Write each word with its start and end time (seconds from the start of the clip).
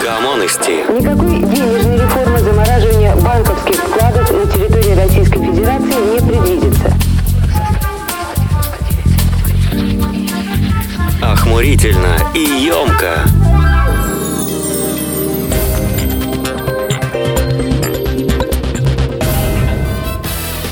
Коммунности. 0.00 0.90
Никакой 0.90 1.40
денежной 1.40 1.96
реформы 1.96 2.38
замораживания 2.38 3.14
банковских 3.16 3.76
вкладов 3.76 4.30
на 4.30 4.46
территории 4.46 4.94
Российской 4.94 5.44
Федерации 5.44 5.94
не 6.10 6.18
предвидится. 6.26 6.92
Охмурительно 11.22 12.16
и 12.34 12.40
емко. 12.40 13.39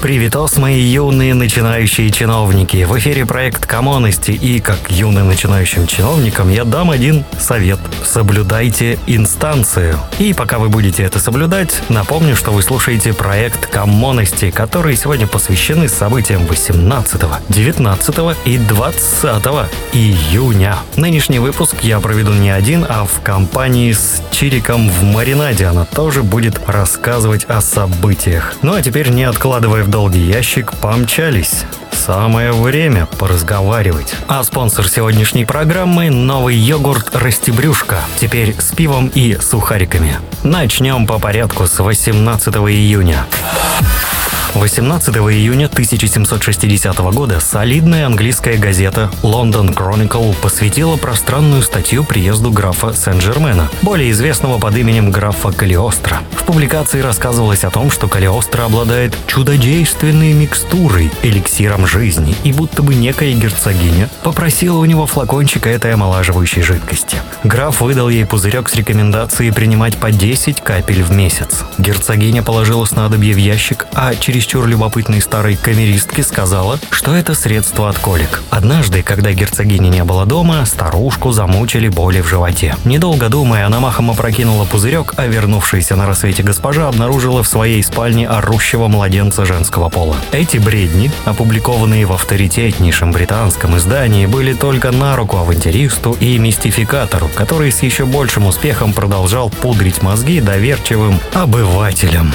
Привитос, 0.09 0.56
мои 0.56 0.80
юные 0.80 1.34
начинающие 1.34 2.09
чиновники. 2.09 2.84
В 2.84 2.96
эфире 2.96 3.27
проект 3.27 3.66
Коммонности 3.66 4.30
и 4.30 4.59
как 4.59 4.91
юным 4.91 5.27
начинающим 5.27 5.86
чиновникам 5.86 6.48
я 6.48 6.64
дам 6.64 6.91
один 6.91 7.27
совет. 7.38 7.79
Соблюдайте 8.06 8.98
инстанцию. 9.06 9.98
И 10.18 10.32
пока 10.32 10.59
вы 10.59 10.70
будете 10.70 11.02
это 11.02 11.18
соблюдать, 11.18 11.82
напомню, 11.91 12.37
что 12.37 12.52
вы 12.52 12.62
слушаете 12.62 13.12
проект 13.12 13.66
Коммонности, 13.66 14.51
который 14.51 14.96
сегодня 14.96 15.27
посвящены 15.27 15.91
событиям 15.91 16.46
18, 16.46 17.20
19 17.51 18.37
и 18.46 18.56
20 18.56 19.45
июня. 19.93 20.79
Нынешний 20.96 21.38
выпуск 21.38 21.77
я 21.82 22.01
проведу 22.01 22.32
не 22.32 22.48
один, 22.48 22.87
а 22.88 23.04
в 23.04 23.20
компании 23.23 23.93
с 23.93 24.23
Чириком 24.30 24.88
в 24.88 25.02
маринаде. 25.02 25.66
Она 25.66 25.84
тоже 25.84 26.23
будет 26.23 26.66
рассказывать 26.66 27.45
о 27.45 27.60
событиях. 27.60 28.54
Ну 28.62 28.73
а 28.73 28.80
теперь, 28.80 29.10
не 29.10 29.24
откладывая 29.24 29.82
в 29.82 29.88
долгий 29.98 30.20
ящик, 30.20 30.75
помчались. 30.75 31.65
Самое 31.91 32.52
время 32.52 33.07
поразговаривать. 33.19 34.15
А 34.29 34.45
спонсор 34.45 34.88
сегодняшней 34.88 35.45
программы– 35.45 36.09
новый 36.11 36.55
йогурт 36.55 37.16
«Растебрюшка». 37.16 37.98
Теперь 38.21 38.55
с 38.61 38.71
пивом 38.71 39.09
и 39.09 39.37
сухариками. 39.41 40.19
Начнем 40.45 41.05
по 41.05 41.19
порядку 41.19 41.66
с 41.66 41.80
18 41.80 42.55
июня. 42.55 43.27
18 44.54 45.15
июня 45.16 45.66
1760 45.66 46.99
года 47.13 47.38
солидная 47.38 48.07
английская 48.07 48.57
газета 48.57 49.10
London 49.23 49.74
Chronicle 49.74 50.35
посвятила 50.40 50.96
пространную 50.96 51.63
статью 51.63 52.02
приезду 52.02 52.51
графа 52.51 52.95
Сен-Жермена, 52.95 53.71
более 53.82 54.10
известного 54.10 54.59
под 54.59 54.77
именем 54.77 55.10
графа 55.10 55.52
Калиостро. 55.52 56.21
В 56.32 56.45
публикации 56.45 57.01
рассказывалось 57.01 57.65
о 57.65 57.71
том, 57.71 57.90
что 57.90 58.09
Калиостро 58.09 58.65
обладает 58.65 59.15
чудодейственной 59.27 60.32
микстурой, 60.32 61.10
эликсиром 61.23 61.87
жизни, 61.87 62.35
и 62.43 62.52
будто 62.52 62.83
бы 62.83 62.95
некая 62.95 63.33
герцогиня 63.35 64.09
попросила 64.22 64.78
у 64.78 64.84
него 64.87 65.06
флакончик 65.06 65.66
этой 65.66 65.93
омолаживающей 65.93 66.62
жидкости. 66.62 67.19
Граф 67.44 67.81
выдал 67.83 68.09
ей 68.09 68.25
пузырек 68.25 68.69
с 68.71 68.75
рекомендацией 68.75 69.53
принимать 69.53 69.99
по 69.99 70.10
10 70.10 70.62
капель 70.62 71.03
в 71.03 71.10
месяц. 71.12 71.65
Герцогиня 71.77 72.43
положила 72.43 72.87
снадобье 72.87 73.34
в 73.34 73.38
ящик, 73.38 73.87
а 73.94 74.15
через 74.15 74.38
чересчур 74.38 74.69
любопытной 74.69 75.20
старой 75.20 75.56
камеристке 75.56 76.22
сказала, 76.22 76.78
что 76.91 77.12
это 77.12 77.34
средство 77.34 77.88
от 77.88 77.98
колик. 77.98 78.41
Однажды, 78.50 79.03
когда 79.03 79.32
герцогини 79.32 79.88
не 79.88 80.04
было 80.04 80.26
дома, 80.26 80.64
старушку 80.64 81.32
замучили 81.32 81.88
боли 81.88 82.20
в 82.20 82.28
животе. 82.28 82.76
Недолго 82.84 83.31
думая, 83.31 83.66
она 83.66 83.81
махом 83.81 84.12
опрокинула 84.12 84.64
пузырек, 84.64 85.14
а 85.16 85.26
вернувшаяся 85.26 85.97
на 85.97 86.06
рассвете 86.06 86.44
госпожа 86.44 86.86
обнаружила 86.86 87.42
в 87.42 87.48
своей 87.48 87.82
спальне 87.82 88.28
орущего 88.28 88.86
младенца 88.86 89.44
женского 89.44 89.88
пола. 89.88 90.14
Эти 90.31 90.59
бредни, 90.59 91.10
опубликованные 91.25 92.06
в 92.06 92.12
авторитетнейшем 92.12 93.10
британском 93.10 93.76
издании, 93.76 94.26
были 94.26 94.53
только 94.53 94.92
на 94.92 95.16
руку 95.16 95.38
авантюристу 95.38 96.12
и 96.20 96.38
мистификатору, 96.38 97.28
который 97.34 97.72
с 97.72 97.82
еще 97.82 98.04
большим 98.04 98.47
успехом 98.47 98.92
продолжал 98.92 99.50
пудрить 99.50 100.00
мозги 100.00 100.41
доверчивым 100.41 101.19
обывателям. 101.34 102.32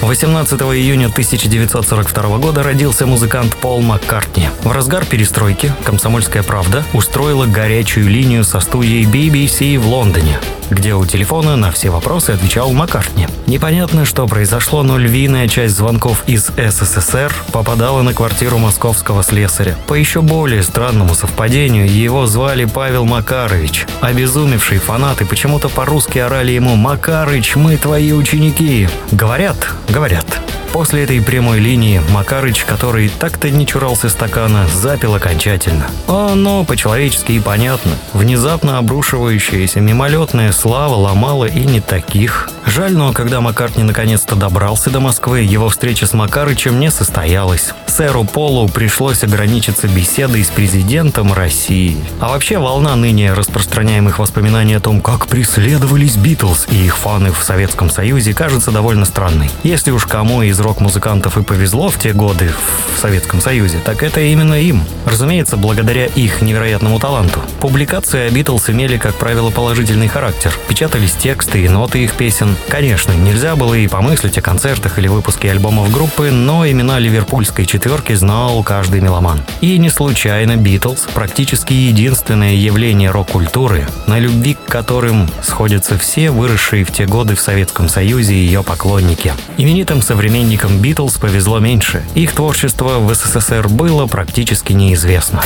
18 0.00 0.57
июня 0.64 1.06
1942 1.06 2.38
года 2.38 2.62
родился 2.62 3.06
музыкант 3.06 3.54
Пол 3.56 3.80
Маккартни. 3.80 4.48
В 4.62 4.72
разгар 4.72 5.04
перестройки 5.04 5.72
«Комсомольская 5.84 6.42
правда» 6.42 6.84
устроила 6.92 7.46
горячую 7.46 8.08
линию 8.08 8.44
со 8.44 8.60
студией 8.60 9.04
BBC 9.04 9.78
в 9.78 9.86
Лондоне 9.86 10.38
где 10.70 10.94
у 10.94 11.04
телефона 11.06 11.56
на 11.56 11.70
все 11.70 11.90
вопросы 11.90 12.30
отвечал 12.30 12.72
Маккартни. 12.72 13.26
Непонятно, 13.46 14.04
что 14.04 14.26
произошло, 14.26 14.82
но 14.82 14.98
львиная 14.98 15.48
часть 15.48 15.76
звонков 15.76 16.24
из 16.26 16.50
СССР 16.56 17.32
попадала 17.52 18.02
на 18.02 18.14
квартиру 18.14 18.58
московского 18.58 19.22
слесаря. 19.22 19.76
По 19.86 19.94
еще 19.94 20.20
более 20.20 20.62
странному 20.62 21.14
совпадению 21.14 21.90
его 21.90 22.26
звали 22.26 22.64
Павел 22.64 23.04
Макарович. 23.04 23.86
Обезумевшие 24.00 24.80
фанаты 24.80 25.24
почему-то 25.24 25.68
по-русски 25.68 26.18
орали 26.18 26.52
ему 26.52 26.76
«Макарыч, 26.76 27.56
мы 27.56 27.76
твои 27.76 28.12
ученики!» 28.12 28.88
Говорят, 29.10 29.56
говорят. 29.88 30.26
Thank 30.48 30.62
you. 30.62 30.67
После 30.78 31.02
этой 31.02 31.20
прямой 31.20 31.58
линии 31.58 32.00
Макарыч, 32.10 32.64
который 32.64 33.08
так-то 33.08 33.50
не 33.50 33.66
чурался 33.66 34.08
стакана, 34.08 34.68
запил 34.68 35.16
окончательно. 35.16 35.88
Оно 36.06 36.64
по-человечески 36.64 37.32
и 37.32 37.40
понятно. 37.40 37.90
Внезапно 38.12 38.78
обрушивающаяся 38.78 39.80
мимолетная 39.80 40.52
слава 40.52 40.94
ломала 40.94 41.46
и 41.46 41.64
не 41.64 41.80
таких. 41.80 42.48
Жаль, 42.64 42.92
но 42.92 43.12
когда 43.12 43.40
Маккартни 43.40 43.82
наконец-то 43.82 44.36
добрался 44.36 44.90
до 44.90 45.00
Москвы, 45.00 45.40
его 45.40 45.68
встреча 45.68 46.06
с 46.06 46.12
Макарычем 46.12 46.78
не 46.78 46.92
состоялась. 46.92 47.74
Сэру 47.88 48.22
Полу 48.22 48.68
пришлось 48.68 49.24
ограничиться 49.24 49.88
беседой 49.88 50.44
с 50.44 50.48
президентом 50.50 51.32
России. 51.32 51.96
А 52.20 52.28
вообще 52.28 52.58
волна 52.58 52.94
ныне 52.94 53.32
распространяемых 53.32 54.20
воспоминаний 54.20 54.74
о 54.74 54.80
том, 54.80 55.00
как 55.00 55.26
преследовались 55.26 56.16
Битлз 56.16 56.68
и 56.70 56.84
их 56.84 56.98
фаны 56.98 57.32
в 57.32 57.42
Советском 57.42 57.90
Союзе, 57.90 58.32
кажется 58.32 58.70
довольно 58.70 59.06
странной. 59.06 59.50
Если 59.64 59.90
уж 59.90 60.06
кому 60.06 60.42
из 60.42 60.60
рок-музыкантов 60.68 61.38
и 61.38 61.42
повезло 61.42 61.88
в 61.88 61.98
те 61.98 62.12
годы 62.12 62.50
в 62.94 63.00
Советском 63.00 63.40
Союзе, 63.40 63.78
так 63.84 64.02
это 64.02 64.20
именно 64.20 64.54
им. 64.54 64.84
Разумеется, 65.06 65.56
благодаря 65.56 66.06
их 66.06 66.42
невероятному 66.42 66.98
таланту. 66.98 67.40
Публикации 67.60 68.28
о 68.28 68.30
Битлз 68.30 68.70
имели, 68.70 68.98
как 68.98 69.14
правило, 69.14 69.50
положительный 69.50 70.08
характер. 70.08 70.52
Печатались 70.68 71.12
тексты 71.12 71.64
и 71.64 71.68
ноты 71.68 72.04
их 72.04 72.12
песен, 72.12 72.56
Конечно, 72.68 73.12
нельзя 73.12 73.56
было 73.56 73.74
и 73.74 73.88
помыслить 73.88 74.36
о 74.36 74.42
концертах 74.42 74.98
или 74.98 75.08
выпуске 75.08 75.50
альбомов 75.50 75.90
группы, 75.90 76.30
но 76.30 76.68
имена 76.68 76.98
ливерпульской 76.98 77.64
четверки 77.64 78.12
знал 78.12 78.62
каждый 78.62 79.00
меломан. 79.00 79.40
И 79.60 79.78
не 79.78 79.88
случайно 79.88 80.56
Битлз– 80.56 81.08
практически 81.14 81.72
единственное 81.72 82.54
явление 82.54 83.10
рок-культуры, 83.10 83.86
на 84.06 84.18
любви 84.18 84.54
к 84.54 84.70
которым 84.70 85.28
сходятся 85.42 85.98
все 85.98 86.30
выросшие 86.30 86.84
в 86.84 86.92
те 86.92 87.06
годы 87.06 87.34
в 87.34 87.40
Советском 87.40 87.88
Союзе 87.88 88.34
ее 88.34 88.62
поклонники. 88.62 89.32
Именитым 89.56 90.02
современникам 90.02 90.47
Битлз 90.56 91.18
повезло 91.18 91.58
меньше. 91.58 92.02
Их 92.14 92.32
творчество 92.32 92.98
в 92.98 93.14
СССР 93.14 93.68
было 93.68 94.06
практически 94.06 94.72
неизвестно. 94.72 95.42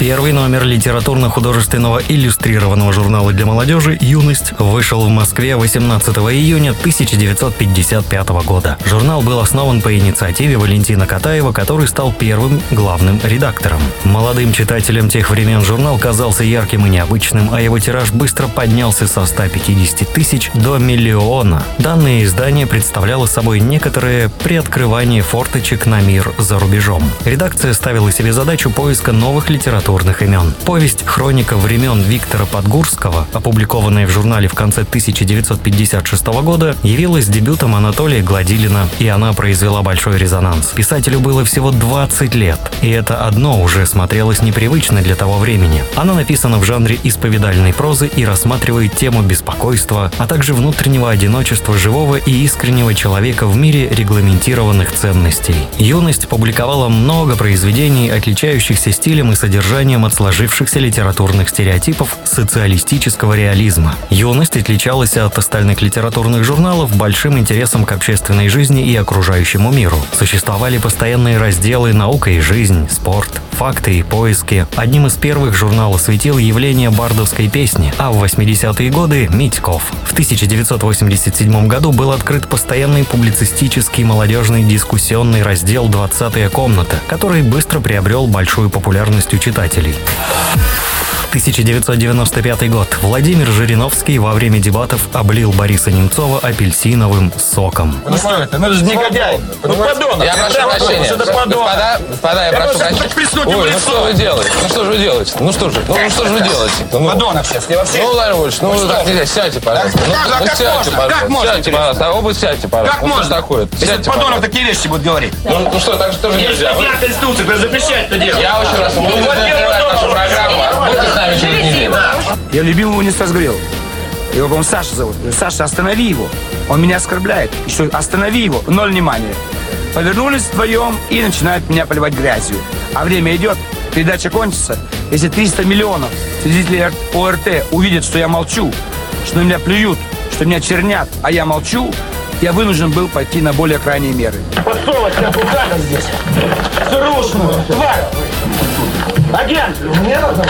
Первый 0.00 0.32
номер 0.32 0.64
литературно-художественного 0.64 2.00
иллюстрированного 2.08 2.90
журнала 2.90 3.34
для 3.34 3.44
молодежи 3.44 3.98
«Юность» 4.00 4.58
вышел 4.58 5.02
в 5.02 5.10
Москве 5.10 5.56
18 5.56 6.16
июня 6.16 6.70
1955 6.70 8.28
года. 8.46 8.78
Журнал 8.86 9.20
был 9.20 9.40
основан 9.40 9.82
по 9.82 9.94
инициативе 9.94 10.56
Валентина 10.56 11.06
Катаева, 11.06 11.52
который 11.52 11.86
стал 11.86 12.14
первым 12.14 12.62
главным 12.70 13.20
редактором. 13.22 13.82
Молодым 14.04 14.54
читателям 14.54 15.10
тех 15.10 15.28
времен 15.28 15.62
журнал 15.62 15.98
казался 15.98 16.44
ярким 16.44 16.86
и 16.86 16.88
необычным, 16.88 17.50
а 17.52 17.60
его 17.60 17.78
тираж 17.78 18.10
быстро 18.10 18.48
поднялся 18.48 19.06
со 19.06 19.26
150 19.26 20.10
тысяч 20.14 20.50
до 20.54 20.78
миллиона. 20.78 21.62
Данное 21.76 22.24
издание 22.24 22.66
представляло 22.66 23.26
собой 23.26 23.60
некоторое 23.70 24.28
приоткрывание 24.28 25.22
форточек 25.22 25.86
на 25.86 26.00
мир 26.00 26.34
за 26.38 26.58
рубежом. 26.58 27.02
Редакция 27.24 27.72
ставила 27.72 28.10
себе 28.10 28.32
задачу 28.32 28.68
поиска 28.68 29.12
новых 29.12 29.48
литературных 29.48 30.22
имен. 30.22 30.52
Повесть 30.66 31.06
«Хроника 31.06 31.56
времен 31.56 32.02
Виктора 32.02 32.46
Подгурского», 32.46 33.28
опубликованная 33.32 34.08
в 34.08 34.10
журнале 34.10 34.48
в 34.48 34.54
конце 34.54 34.80
1956 34.80 36.26
года, 36.42 36.76
явилась 36.82 37.28
дебютом 37.28 37.76
Анатолия 37.76 38.22
Гладилина, 38.22 38.88
и 38.98 39.06
она 39.06 39.32
произвела 39.32 39.82
большой 39.82 40.18
резонанс. 40.18 40.72
Писателю 40.74 41.20
было 41.20 41.44
всего 41.44 41.70
20 41.70 42.34
лет, 42.34 42.58
и 42.82 42.90
это 42.90 43.24
одно 43.24 43.62
уже 43.62 43.86
смотрелось 43.86 44.42
непривычно 44.42 45.00
для 45.00 45.14
того 45.14 45.38
времени. 45.38 45.84
Она 45.94 46.14
написана 46.14 46.58
в 46.58 46.64
жанре 46.64 46.98
исповедальной 47.04 47.72
прозы 47.72 48.08
и 48.08 48.24
рассматривает 48.24 48.96
тему 48.96 49.22
беспокойства, 49.22 50.10
а 50.18 50.26
также 50.26 50.54
внутреннего 50.54 51.08
одиночества 51.08 51.78
живого 51.78 52.16
и 52.16 52.32
искреннего 52.32 52.94
человека 52.94 53.46
в 53.46 53.59
мире 53.60 53.88
регламентированных 53.90 54.92
ценностей. 54.92 55.54
Юность 55.78 56.28
публиковала 56.28 56.88
много 56.88 57.36
произведений, 57.36 58.08
отличающихся 58.08 58.90
стилем 58.90 59.32
и 59.32 59.36
содержанием 59.36 60.06
от 60.06 60.14
сложившихся 60.14 60.78
литературных 60.78 61.50
стереотипов 61.50 62.16
социалистического 62.24 63.34
реализма. 63.34 63.94
Юность 64.08 64.56
отличалась 64.56 65.16
от 65.16 65.36
остальных 65.36 65.82
литературных 65.82 66.42
журналов 66.42 66.96
большим 66.96 67.38
интересом 67.38 67.84
к 67.84 67.92
общественной 67.92 68.48
жизни 68.48 68.82
и 68.82 68.96
окружающему 68.96 69.70
миру. 69.70 69.98
Существовали 70.18 70.78
постоянные 70.78 71.36
разделы 71.36 71.92
«Наука 71.92 72.30
и 72.30 72.40
жизнь», 72.40 72.88
«Спорт», 72.90 73.42
«Факты 73.52 73.98
и 73.98 74.02
поиски». 74.02 74.66
Одним 74.74 75.06
из 75.06 75.16
первых 75.16 75.54
журнал 75.54 75.94
осветил 75.94 76.38
явление 76.38 76.88
бардовской 76.88 77.48
песни, 77.48 77.92
а 77.98 78.10
в 78.10 78.24
80-е 78.24 78.90
годы– 78.90 79.28
Митьков. 79.30 79.82
В 80.04 80.12
1987 80.12 81.66
году 81.66 81.92
был 81.92 82.10
открыт 82.12 82.48
постоянный 82.48 83.04
публицистический 83.04 83.49
молодежный 84.04 84.62
дискуссионный 84.62 85.42
раздел 85.42 85.88
«20-я 85.88 86.48
комната», 86.48 87.00
который 87.08 87.42
быстро 87.42 87.80
приобрел 87.80 88.26
большую 88.26 88.70
популярность 88.70 89.34
у 89.34 89.38
читателей. 89.38 89.94
1995 91.30 92.68
год. 92.70 92.88
Владимир 93.02 93.46
Жириновский 93.46 94.18
во 94.18 94.32
время 94.32 94.58
дебатов 94.58 95.02
облил 95.12 95.52
Бориса 95.52 95.92
Немцова 95.92 96.40
апельсиновым 96.40 97.32
соком. 97.38 98.02
Ну 98.04 98.16
что 98.16 98.34
это? 98.34 98.58
Ну 98.58 98.66
это 98.66 98.74
же 98.74 98.84
негодяй. 98.84 99.38
Ну 99.62 99.74
подонок. 99.76 100.24
Я 100.24 100.34
прошу 100.34 100.68
прощения. 100.68 101.06
это 101.06 101.26
подонок. 101.32 101.48
Господа, 101.48 102.00
господа, 102.10 102.46
я 102.46 102.50
Я 102.50 102.56
прошу 102.56 102.78
прощения. 102.80 103.46
Ой, 103.46 103.70
ну 103.72 103.78
что 103.78 104.02
вы 104.02 104.12
делаете? 104.14 104.50
Ну 104.60 104.68
что 104.68 104.84
же 104.84 104.90
вы 104.90 104.98
делаете? 104.98 105.32
Ну 105.38 105.52
что 105.52 105.70
же? 105.70 105.80
Ну, 105.86 105.96
ну 105.96 106.10
что 106.10 106.26
же 106.26 106.32
вы 106.32 106.40
делаете? 106.40 106.74
Ну, 106.92 107.08
Подонок 107.08 107.46
сейчас. 107.46 107.64
Я 107.70 107.78
вообще... 107.78 107.98
ну, 108.02 108.12
Владимир 108.14 108.58
ну, 108.62 108.74
Ну 108.74 108.88
так 108.88 109.00
что? 109.02 109.10
нельзя. 109.10 109.26
Сядьте, 109.26 109.60
пожалуйста. 109.60 109.98
Ну, 110.08 110.12
ну, 110.12 110.30
как 110.46 110.56
сядьте, 110.56 110.64
можно? 110.64 110.90
пожалуйста. 110.90 111.20
Как 111.20 111.28
можно, 111.28 111.54
Сядьте, 111.54 111.70
пожалуйста. 111.70 112.06
А 112.06 112.12
Оба 112.12 112.34
сядьте, 112.34 112.68
пожалуйста. 112.68 112.96
Как 112.96 113.02
Ну, 113.02 113.08
можно? 113.08 113.39
Такое? 113.40 113.68
Если 113.72 113.86
Сядьте, 113.86 114.04
подонок 114.10 114.26
пожалуйста. 114.26 114.46
такие 114.50 114.64
вещи 114.64 114.86
будет 114.88 115.02
говорить. 115.02 115.32
Ну, 115.44 115.70
ну 115.72 115.80
что, 115.80 115.96
так 115.96 116.12
же 116.12 116.18
тоже 116.18 116.40
нельзя. 116.40 116.72
Вы- 116.74 116.86
Конституции, 117.00 117.42
надо 117.44 117.58
запрещать 117.60 118.06
это 118.06 118.18
делать. 118.18 118.42
Я 118.42 118.60
очень 118.60 118.76
раз, 118.78 118.94
мы 118.96 119.02
будем 119.08 119.24
закрывать 119.24 119.92
нашу 119.92 120.10
программу. 120.10 120.86
Будьте 120.86 121.10
с 121.10 121.14
нами 121.14 121.38
через 121.40 121.64
неделю. 121.64 121.94
Я 122.52 122.62
любимого 122.62 123.02
не 123.02 123.10
сразгорел. 123.10 123.54
Его, 124.34 124.46
по-моему, 124.46 124.64
Саша 124.64 124.94
зовут. 124.94 125.16
Саша, 125.36 125.64
останови 125.64 126.04
его. 126.08 126.28
Он 126.68 126.80
меня 126.80 126.96
оскорбляет. 126.98 127.50
И 127.66 127.70
что, 127.70 127.84
останови 127.92 128.40
его. 128.44 128.62
Ноль 128.68 128.92
внимания. 128.92 129.34
Повернулись 129.94 130.42
вдвоем 130.42 130.96
и 131.08 131.20
начинают 131.20 131.68
меня 131.68 131.84
поливать 131.84 132.14
грязью. 132.14 132.56
А 132.94 133.04
время 133.04 133.34
идет, 133.34 133.58
передача 133.92 134.30
кончится. 134.30 134.78
Если 135.10 135.28
300 135.28 135.64
миллионов 135.64 136.10
зрителей 136.44 136.84
ОРТ 137.12 137.64
увидят, 137.72 138.04
что 138.04 138.18
я 138.18 138.28
молчу, 138.28 138.72
что 139.26 139.38
на 139.38 139.42
меня 139.42 139.58
плюют, 139.58 139.98
что 140.32 140.44
меня 140.44 140.60
чернят, 140.60 141.08
а 141.24 141.32
я 141.32 141.44
молчу, 141.44 141.92
я 142.40 142.52
вынужден 142.52 142.90
был 142.90 143.08
пойти 143.08 143.40
на 143.40 143.52
более 143.52 143.78
крайние 143.78 144.12
меры. 144.12 144.38
Подсовывать 144.64 145.14
тебя 145.14 145.30
бухгалтер 145.30 145.78
здесь. 145.78 146.04
Срушную. 146.88 147.54
Тварь. 147.66 148.04
Агент. 149.32 149.78
Мне 150.00 150.18
нужно. 150.18 150.44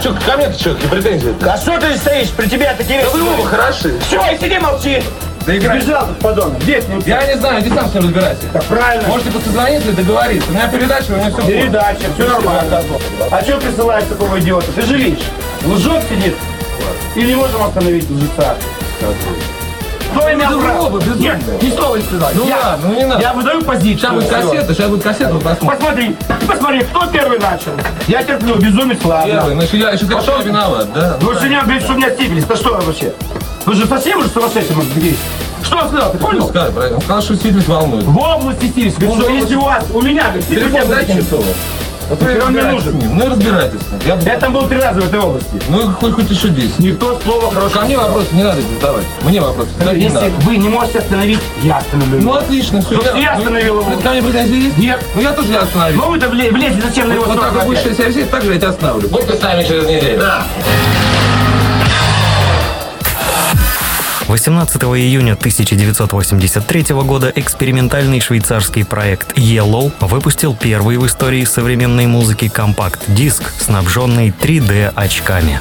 Что, 0.00 0.12
ко 0.24 0.36
мне-то 0.36 0.58
что, 0.58 0.74
какие 0.74 0.88
претензии? 0.88 1.34
А 1.42 1.56
что 1.56 1.78
ты 1.78 1.96
стоишь? 1.96 2.30
При 2.30 2.48
тебе 2.48 2.72
такие 2.76 3.00
вещи. 3.00 3.10
Вы 3.12 3.32
оба 3.34 3.44
хороши. 3.44 3.98
Все, 4.06 4.20
и 4.32 4.38
сиди 4.38 4.58
молчи. 4.58 5.02
Да 5.46 5.56
играй. 5.56 5.78
Бежал 5.78 6.06
тут 6.06 6.18
подонок. 6.18 6.58
Где 6.60 6.80
с 6.80 6.88
ним? 6.88 7.02
Я 7.06 7.26
не 7.26 7.36
знаю, 7.38 7.62
иди 7.62 7.70
сам 7.70 7.88
с 7.88 7.94
ним 7.94 8.04
разбирайся. 8.04 8.42
Так 8.52 8.64
правильно. 8.64 9.08
Можете 9.08 9.30
позвонить 9.30 9.84
или 9.84 9.92
договориться. 9.92 10.48
У 10.50 10.52
меня 10.52 10.68
передача, 10.68 11.12
у 11.12 11.16
меня 11.16 11.30
все 11.30 11.46
Передача, 11.46 12.04
все 12.14 12.28
нормально. 12.28 12.82
А 13.30 13.42
что 13.42 13.56
присылаешь 13.58 14.08
такого 14.08 14.40
идиота? 14.40 14.72
Ты 14.72 14.82
же 14.82 14.96
видишь, 14.96 15.24
лжок 15.64 16.02
сидит. 16.08 16.34
И 17.14 17.22
не 17.22 17.34
можем 17.34 17.62
остановить 17.62 18.08
лжеца. 18.10 18.56
Кто 18.98 19.14
имел 20.20 20.60
право? 20.60 21.00
Нет, 21.16 21.62
ни 21.62 21.70
слова 21.70 21.96
не 21.96 22.02
сказал. 22.04 22.30
Ну 22.34 22.48
я, 22.48 22.56
ладно, 22.58 22.88
ну 22.88 22.94
не 22.94 23.04
надо. 23.06 23.20
я 23.22 23.32
выдаю 23.32 23.62
позицию. 23.64 23.98
Сейчас 23.98 24.12
будет 24.12 24.28
кассета, 24.28 24.74
сейчас 24.74 24.88
будет 24.90 25.02
кассета, 25.02 25.32
вы 25.34 25.40
посмотрите. 25.40 25.76
Посмотри, 25.78 26.16
посмотри, 26.46 26.80
кто 26.84 27.06
первый 27.06 27.38
начал. 27.38 27.72
Я 28.08 28.22
терплю, 28.22 28.56
безумец, 28.56 28.98
ладно. 29.04 29.32
Первый, 29.32 29.54
значит, 29.54 29.74
я 29.74 29.90
еще 29.90 30.06
как 30.06 30.22
что 30.22 30.38
виноват, 30.42 30.92
да? 30.92 31.16
Вы 31.20 31.34
сегодня 31.36 31.62
говорите, 31.62 31.84
что 31.84 31.94
у 31.94 31.96
меня 31.96 32.10
сифилис. 32.10 32.44
Это 32.44 32.56
что 32.56 32.74
вообще? 32.74 33.12
Вы 33.64 33.74
же 33.74 33.86
совсем 33.86 34.20
уже 34.20 34.28
сумасшедший, 34.28 34.76
может 34.76 34.92
быть? 34.94 35.16
Что 35.62 35.78
он 35.78 35.88
сказал, 35.88 36.12
ты 36.12 36.18
Ну, 36.20 36.26
понял? 36.26 36.48
сказал, 36.48 36.72
правильно. 36.72 36.96
Он 36.98 37.02
сказал, 37.02 37.22
что 37.22 37.36
сифилис 37.36 37.66
волнует. 37.68 38.04
В 38.04 38.16
области. 38.18 38.66
Говорит, 38.66 38.94
что 39.22 39.30
если 39.30 39.54
у 39.56 39.62
вас, 39.62 39.84
у 39.92 40.00
меня, 40.00 40.24
говорит, 40.24 40.44
сифилис, 40.44 40.70
Телефон 40.70 40.88
дайте. 40.88 41.24
Вот 42.08 42.22
вы 42.22 42.40
Он 42.42 42.52
мне 42.52 42.62
нужен. 42.62 42.94
Ну 43.14 43.24
и 43.26 43.28
разбирайтесь. 43.28 43.80
Я 44.06 44.16
бы- 44.16 44.22
Я 44.24 44.36
там 44.38 44.52
был 44.52 44.66
три 44.68 44.78
раза 44.78 45.00
в 45.00 45.04
этой 45.06 45.18
области. 45.18 45.48
Ну 45.68 45.80
и 45.90 45.92
хоть 45.92 46.12
хоть 46.14 46.30
еще 46.30 46.48
10. 46.48 46.78
Никто 46.78 47.18
слова 47.24 47.50
хорошего 47.50 47.80
Ко 47.80 47.84
мне 47.86 47.98
вопросы 47.98 48.28
не 48.32 48.42
надо 48.44 48.60
задавать. 48.62 49.04
Мне 49.22 49.40
вопросы 49.40 49.70
не 49.92 50.00
Если 50.02 50.14
надо. 50.14 50.30
вы 50.42 50.56
не 50.56 50.68
можете 50.68 50.98
остановить, 51.00 51.40
я 51.62 51.78
остановлю. 51.78 52.20
Ну 52.22 52.34
отлично, 52.34 52.80
все. 52.82 52.96
Ну, 52.96 53.20
я 53.20 53.32
остановил 53.34 53.80
его. 53.80 53.84
Ко 54.02 54.10
мне 54.10 54.22
претензии 54.22 54.64
есть? 54.66 54.78
Нет. 54.78 55.04
Ну 55.14 55.20
я 55.22 55.32
тоже 55.32 55.48
не 55.48 55.56
остановил. 55.56 56.00
Ну 56.00 56.10
вы-то 56.10 56.26
вле- 56.26 56.50
влезли, 56.52 56.80
зачем 56.80 57.08
на 57.08 57.14
его 57.14 57.24
Вот 57.24 57.40
так 57.40 57.64
будешь 57.66 57.80
опять? 57.80 57.96
себя 57.96 58.06
вести, 58.08 58.24
так 58.24 58.42
же 58.44 58.52
я 58.52 58.58
тебя 58.58 58.68
остановлю. 58.70 59.08
Будьте 59.08 59.34
с 59.34 59.42
нами 59.42 59.62
через 59.64 59.84
неделю. 59.86 60.18
Да. 60.20 60.42
18 64.28 64.82
июня 64.82 65.34
1983 65.34 66.86
года 67.04 67.32
экспериментальный 67.34 68.18
швейцарский 68.20 68.84
проект 68.84 69.38
Yellow 69.38 69.92
выпустил 70.00 70.56
первый 70.56 70.98
в 70.98 71.06
истории 71.06 71.44
современной 71.44 72.06
музыки 72.06 72.48
компакт-диск, 72.48 73.52
снабженный 73.60 74.30
3D-очками. 74.30 75.60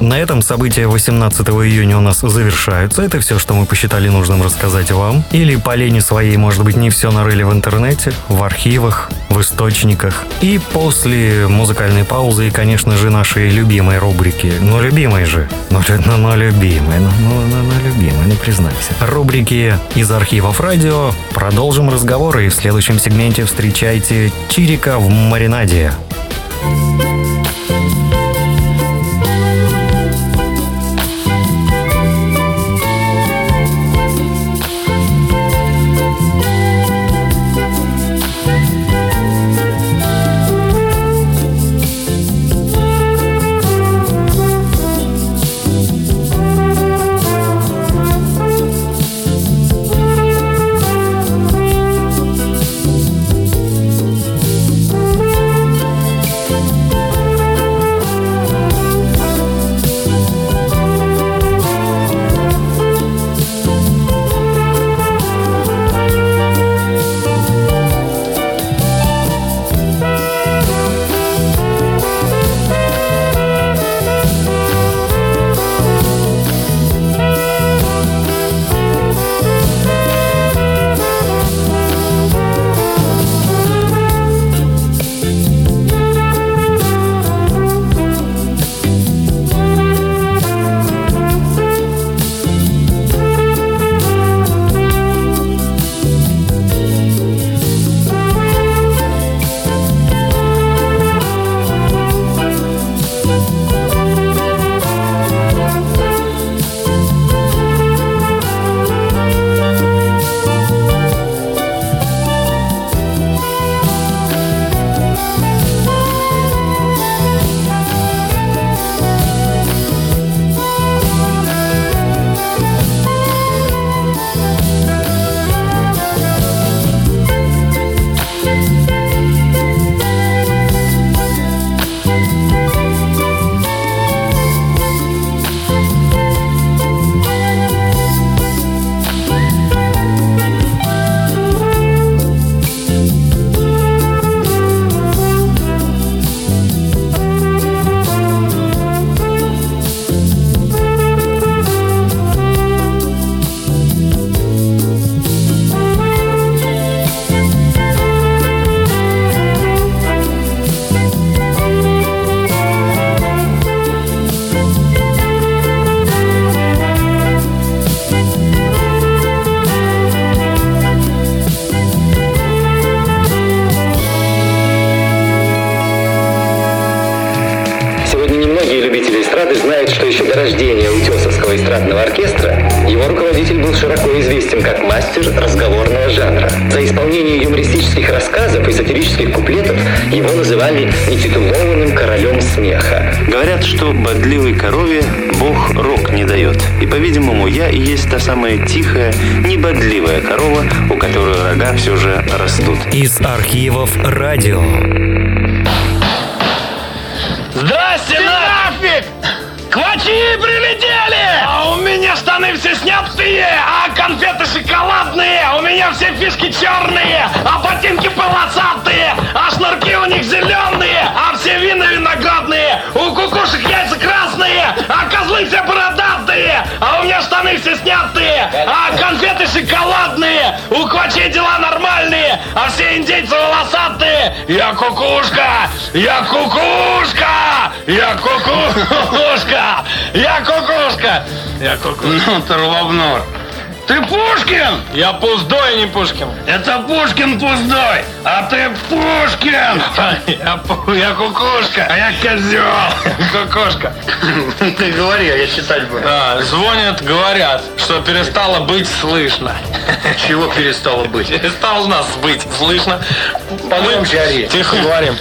На 0.00 0.18
этом 0.18 0.42
события 0.42 0.86
18 0.86 1.48
июня 1.48 1.96
у 1.96 2.00
нас 2.00 2.20
завершаются. 2.20 3.02
Это 3.02 3.18
все, 3.20 3.38
что 3.38 3.54
мы 3.54 3.64
посчитали 3.64 4.08
нужным 4.08 4.42
рассказать 4.42 4.90
вам. 4.90 5.24
Или 5.32 5.56
по 5.56 5.74
лени 5.74 6.00
своей, 6.00 6.36
может 6.36 6.62
быть, 6.64 6.76
не 6.76 6.90
все 6.90 7.10
нарыли 7.10 7.42
в 7.44 7.52
интернете, 7.52 8.12
в 8.28 8.42
архивах, 8.42 9.10
в 9.30 9.40
источниках. 9.40 10.24
И 10.42 10.60
после 10.72 11.48
музыкальной 11.48 12.04
паузы 12.04 12.48
и, 12.48 12.50
конечно 12.50 12.96
же, 12.96 13.10
нашей 13.10 13.48
любимой 13.48 13.98
рубрики. 13.98 14.52
Ну, 14.60 14.82
любимой 14.82 15.24
же. 15.24 15.48
Ну, 15.70 15.80
лю- 15.80 16.02
ну, 16.04 16.16
ну 16.18 16.36
любимой. 16.36 16.98
Ну, 16.98 17.10
ну, 17.20 17.40
ну, 17.50 17.62
ну, 17.62 17.88
любимой, 17.88 18.26
ну, 18.26 18.34
признайся. 18.36 18.92
Рубрики 19.00 19.78
из 19.94 20.10
архивов 20.10 20.60
радио. 20.60 21.12
Продолжим 21.32 21.88
разговор 21.88 22.38
и 22.38 22.48
в 22.48 22.54
следующем 22.54 22.98
сегменте 22.98 23.44
встречайте 23.46 24.30
Чирика 24.50 24.98
в 24.98 25.08
маринаде. 25.08 25.92
Квачей 231.06 231.30
дела 231.30 231.58
нормальные, 231.58 232.40
а 232.54 232.68
все 232.68 232.96
индейцы 232.96 233.34
волосатые. 233.34 234.34
Я 234.48 234.74
кукушка, 234.74 235.70
я 235.94 236.22
кукушка, 236.22 237.72
я 237.86 238.16
кукушка, 238.16 239.84
я 240.14 240.40
кукушка, 240.40 241.24
я 241.60 241.76
кукушка. 241.76 242.26
Ну, 242.26 242.42
Тарловнор. 242.42 243.22
Ты 243.86 244.02
Пушкин? 244.02 244.80
Я 244.92 245.12
Пуздой, 245.12 245.76
не 245.76 245.86
Пушкин. 245.86 246.28
Это 246.46 246.78
Пушкин 246.80 247.38
Пуздой, 247.38 248.04
а 248.24 248.42
ты 248.50 248.70
Пушкин. 248.88 249.80
Я, 250.26 250.60
я 250.94 251.10
кукушка, 251.14 251.86
а 251.88 251.96
я 251.96 252.12
козел. 252.20 252.64
Кукушка. 253.32 253.94
Ты 254.58 254.90
говори, 254.92 255.30
а 255.30 255.36
я 255.36 255.46
читать 255.46 255.86
буду. 255.88 256.02
Да, 256.02 256.42
звонят, 256.42 257.02
говорят, 257.02 257.62
что 257.76 258.00
перестало 258.00 258.60
быть 258.60 258.88
слышно. 259.00 259.54
Чего 260.26 260.48
перестало 260.48 261.04
быть? 261.04 261.28
Перестало 261.28 261.86
нас 261.86 262.06
быть 262.22 262.42
слышно. 262.58 263.00
Погромче 263.70 264.20
ори. 264.20 264.48
Тихо 264.48 264.76
говорим. 264.76 265.16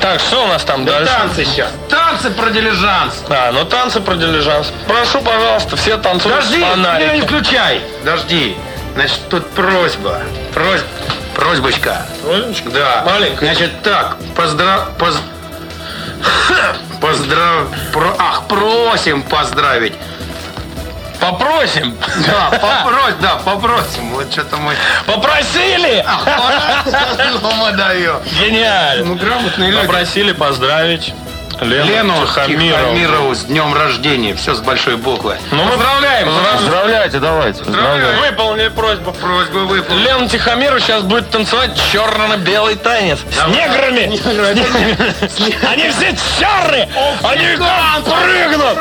Так, 0.00 0.20
что 0.20 0.44
у 0.44 0.46
нас 0.46 0.62
там 0.62 0.84
дальше? 0.84 1.12
Танцы 1.12 1.44
сейчас. 1.44 1.72
Танцы 1.90 2.30
про 2.30 2.50
дилижанс. 2.50 3.24
А, 3.28 3.50
ну 3.50 3.64
танцы 3.64 4.00
про 4.00 4.14
дилижанс. 4.14 4.72
Прошу, 4.86 5.20
пожалуйста, 5.20 5.76
все 5.76 5.96
танцуют 5.96 6.36
Подожди, 6.36 6.62
с 6.62 6.64
фонариком. 6.64 7.14
не 7.16 7.20
включай. 7.22 7.80
Подожди. 8.00 8.56
Значит, 8.94 9.20
тут 9.28 9.48
просьба. 9.50 10.20
Просьба. 10.52 10.86
Просьбочка. 11.34 12.06
Просьбочка? 12.22 12.70
Да. 12.70 13.02
Маленькая. 13.06 13.54
Значит, 13.54 13.82
так, 13.82 14.16
поздрав... 14.34 14.90
Поз... 14.98 15.20
Поздрав... 17.00 17.68
Про... 17.92 18.14
Ах, 18.18 18.48
просим 18.48 19.22
поздравить. 19.22 19.94
Попросим. 21.20 21.96
Да, 22.26 22.50
попросим, 22.84 23.16
да, 23.20 23.36
попросим. 23.44 24.10
Вот 24.14 24.32
что-то 24.32 24.56
мы... 24.56 24.74
Попросили! 25.06 26.04
Ну, 27.40 27.52
мы 27.54 27.72
даем. 27.72 28.20
Гениально. 28.40 29.04
Ну, 29.04 29.14
грамотные 29.16 29.70
люди. 29.70 29.86
Попросили 29.86 30.32
поздравить 30.32 31.14
Лену, 31.60 31.86
Лену 31.86 32.14
Тихомирову. 32.26 32.94
Тихомирову 32.94 33.34
с 33.34 33.44
днем 33.44 33.74
рождения. 33.74 34.34
Все 34.34 34.54
с 34.54 34.60
большой 34.60 34.96
буквы. 34.96 35.36
Ну, 35.50 35.64
мы 35.64 35.72
поздравляем. 35.72 36.28
Поздравляйте, 36.56 37.18
давайте. 37.18 37.64
Поздравляем. 37.64 38.20
Выполнили 38.20 38.68
просьбу. 38.68 39.12
Просьба 39.12 39.58
выполнена. 39.58 40.04
Лена 40.04 40.28
Тихомиру 40.28 40.78
сейчас 40.78 41.02
будет 41.02 41.30
танцевать 41.30 41.70
черно-белый 41.92 42.76
танец. 42.76 43.18
С 43.30 43.46
неграми. 43.48 44.04
Они 45.66 45.88
все 45.90 46.14
черные. 46.38 46.88
Они 47.22 47.46
прыгнут. 47.56 48.78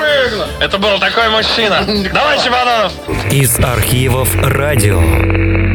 Это 0.60 0.78
был 0.78 1.00
такой 1.00 1.30
мужчина. 1.30 1.84
Давай, 2.14 2.42
Чебананов. 2.44 2.94
Из 3.32 3.60
архивов 3.60 4.30
радио. 4.44 5.67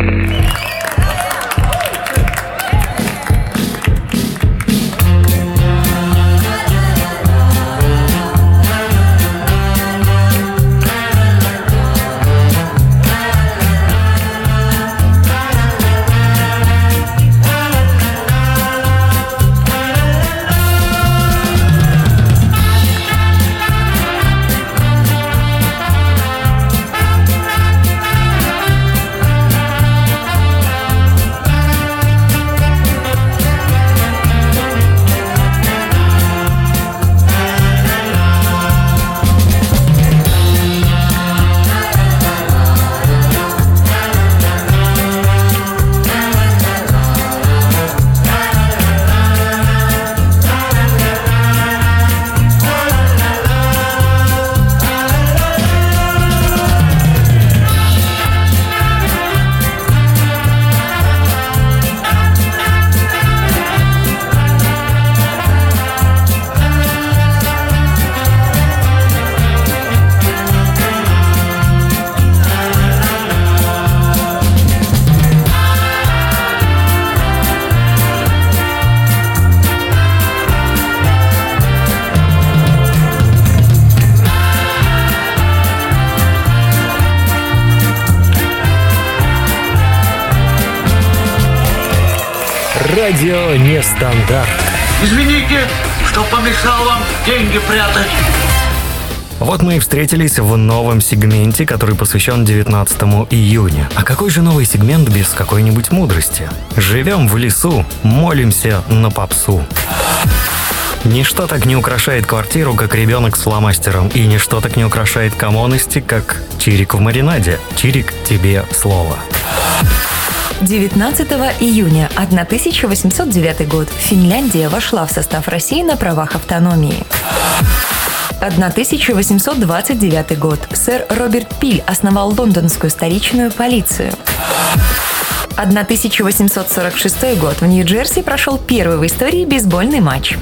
Радио 93.03 93.57
Нестандарт. 93.57 94.49
Извините, 95.03 95.67
что 96.07 96.23
помешал 96.31 96.85
вам 96.85 97.01
деньги 97.27 97.59
прятать. 97.59 98.07
Вот 99.41 99.61
мы 99.61 99.79
и 99.79 99.79
встретились 99.81 100.39
в 100.39 100.57
новом 100.57 101.01
сегменте, 101.01 101.67
который 101.67 101.97
посвящен 101.97 102.45
19 102.45 103.03
июня. 103.33 103.91
А 103.97 104.05
какой 104.05 104.31
же 104.31 104.41
новый 104.41 104.67
сегмент 104.67 105.09
без 105.09 105.31
какой-нибудь 105.31 105.91
мудрости? 105.91 106.49
Живем 106.77 107.27
в 107.27 107.37
лесу, 107.37 107.85
молимся 108.05 108.85
на 108.87 109.11
попсу. 109.11 109.65
Ничто 111.03 111.49
так 111.49 111.67
не 111.67 111.75
украшает 111.75 112.27
квартиру, 112.27 112.75
как 112.75 112.95
ребенок 112.95 113.37
с 113.37 113.41
фломастером, 113.41 114.11
и 114.15 114.21
ничто 114.29 114.61
так 114.61 114.77
не 114.77 114.85
украшает 114.85 115.35
коммонности, 115.35 115.99
как 115.99 116.41
чирик 116.61 116.95
в 116.95 117.01
маринаде. 117.01 117.59
Чирик, 117.75 118.15
тебе 118.25 118.65
слово. 118.71 119.17
19 120.63 121.33
июня 121.61 122.09
1809 122.15 123.69
год 123.69 123.89
Финляндия 123.89 124.69
вошла 124.69 125.05
в 125.07 125.11
состав 125.11 125.49
России 125.49 125.83
на 125.83 125.97
правах 125.97 126.37
автономии. 126.37 127.03
1829 128.39 130.39
год 130.39 130.61
сэр 130.73 131.05
Роберт 131.11 131.49
Пиль 131.59 131.83
основал 131.85 132.33
лондонскую 132.33 132.91
столичную 132.91 133.51
полицию. 133.51 134.13
1846 135.57 137.41
год 137.41 137.61
в 137.61 137.67
Нью-Джерси 137.67 138.23
прошел 138.23 138.57
первый 138.57 138.99
в 138.99 139.07
истории 139.07 139.45
бейсбольный 139.45 140.01
матч. 140.01 140.37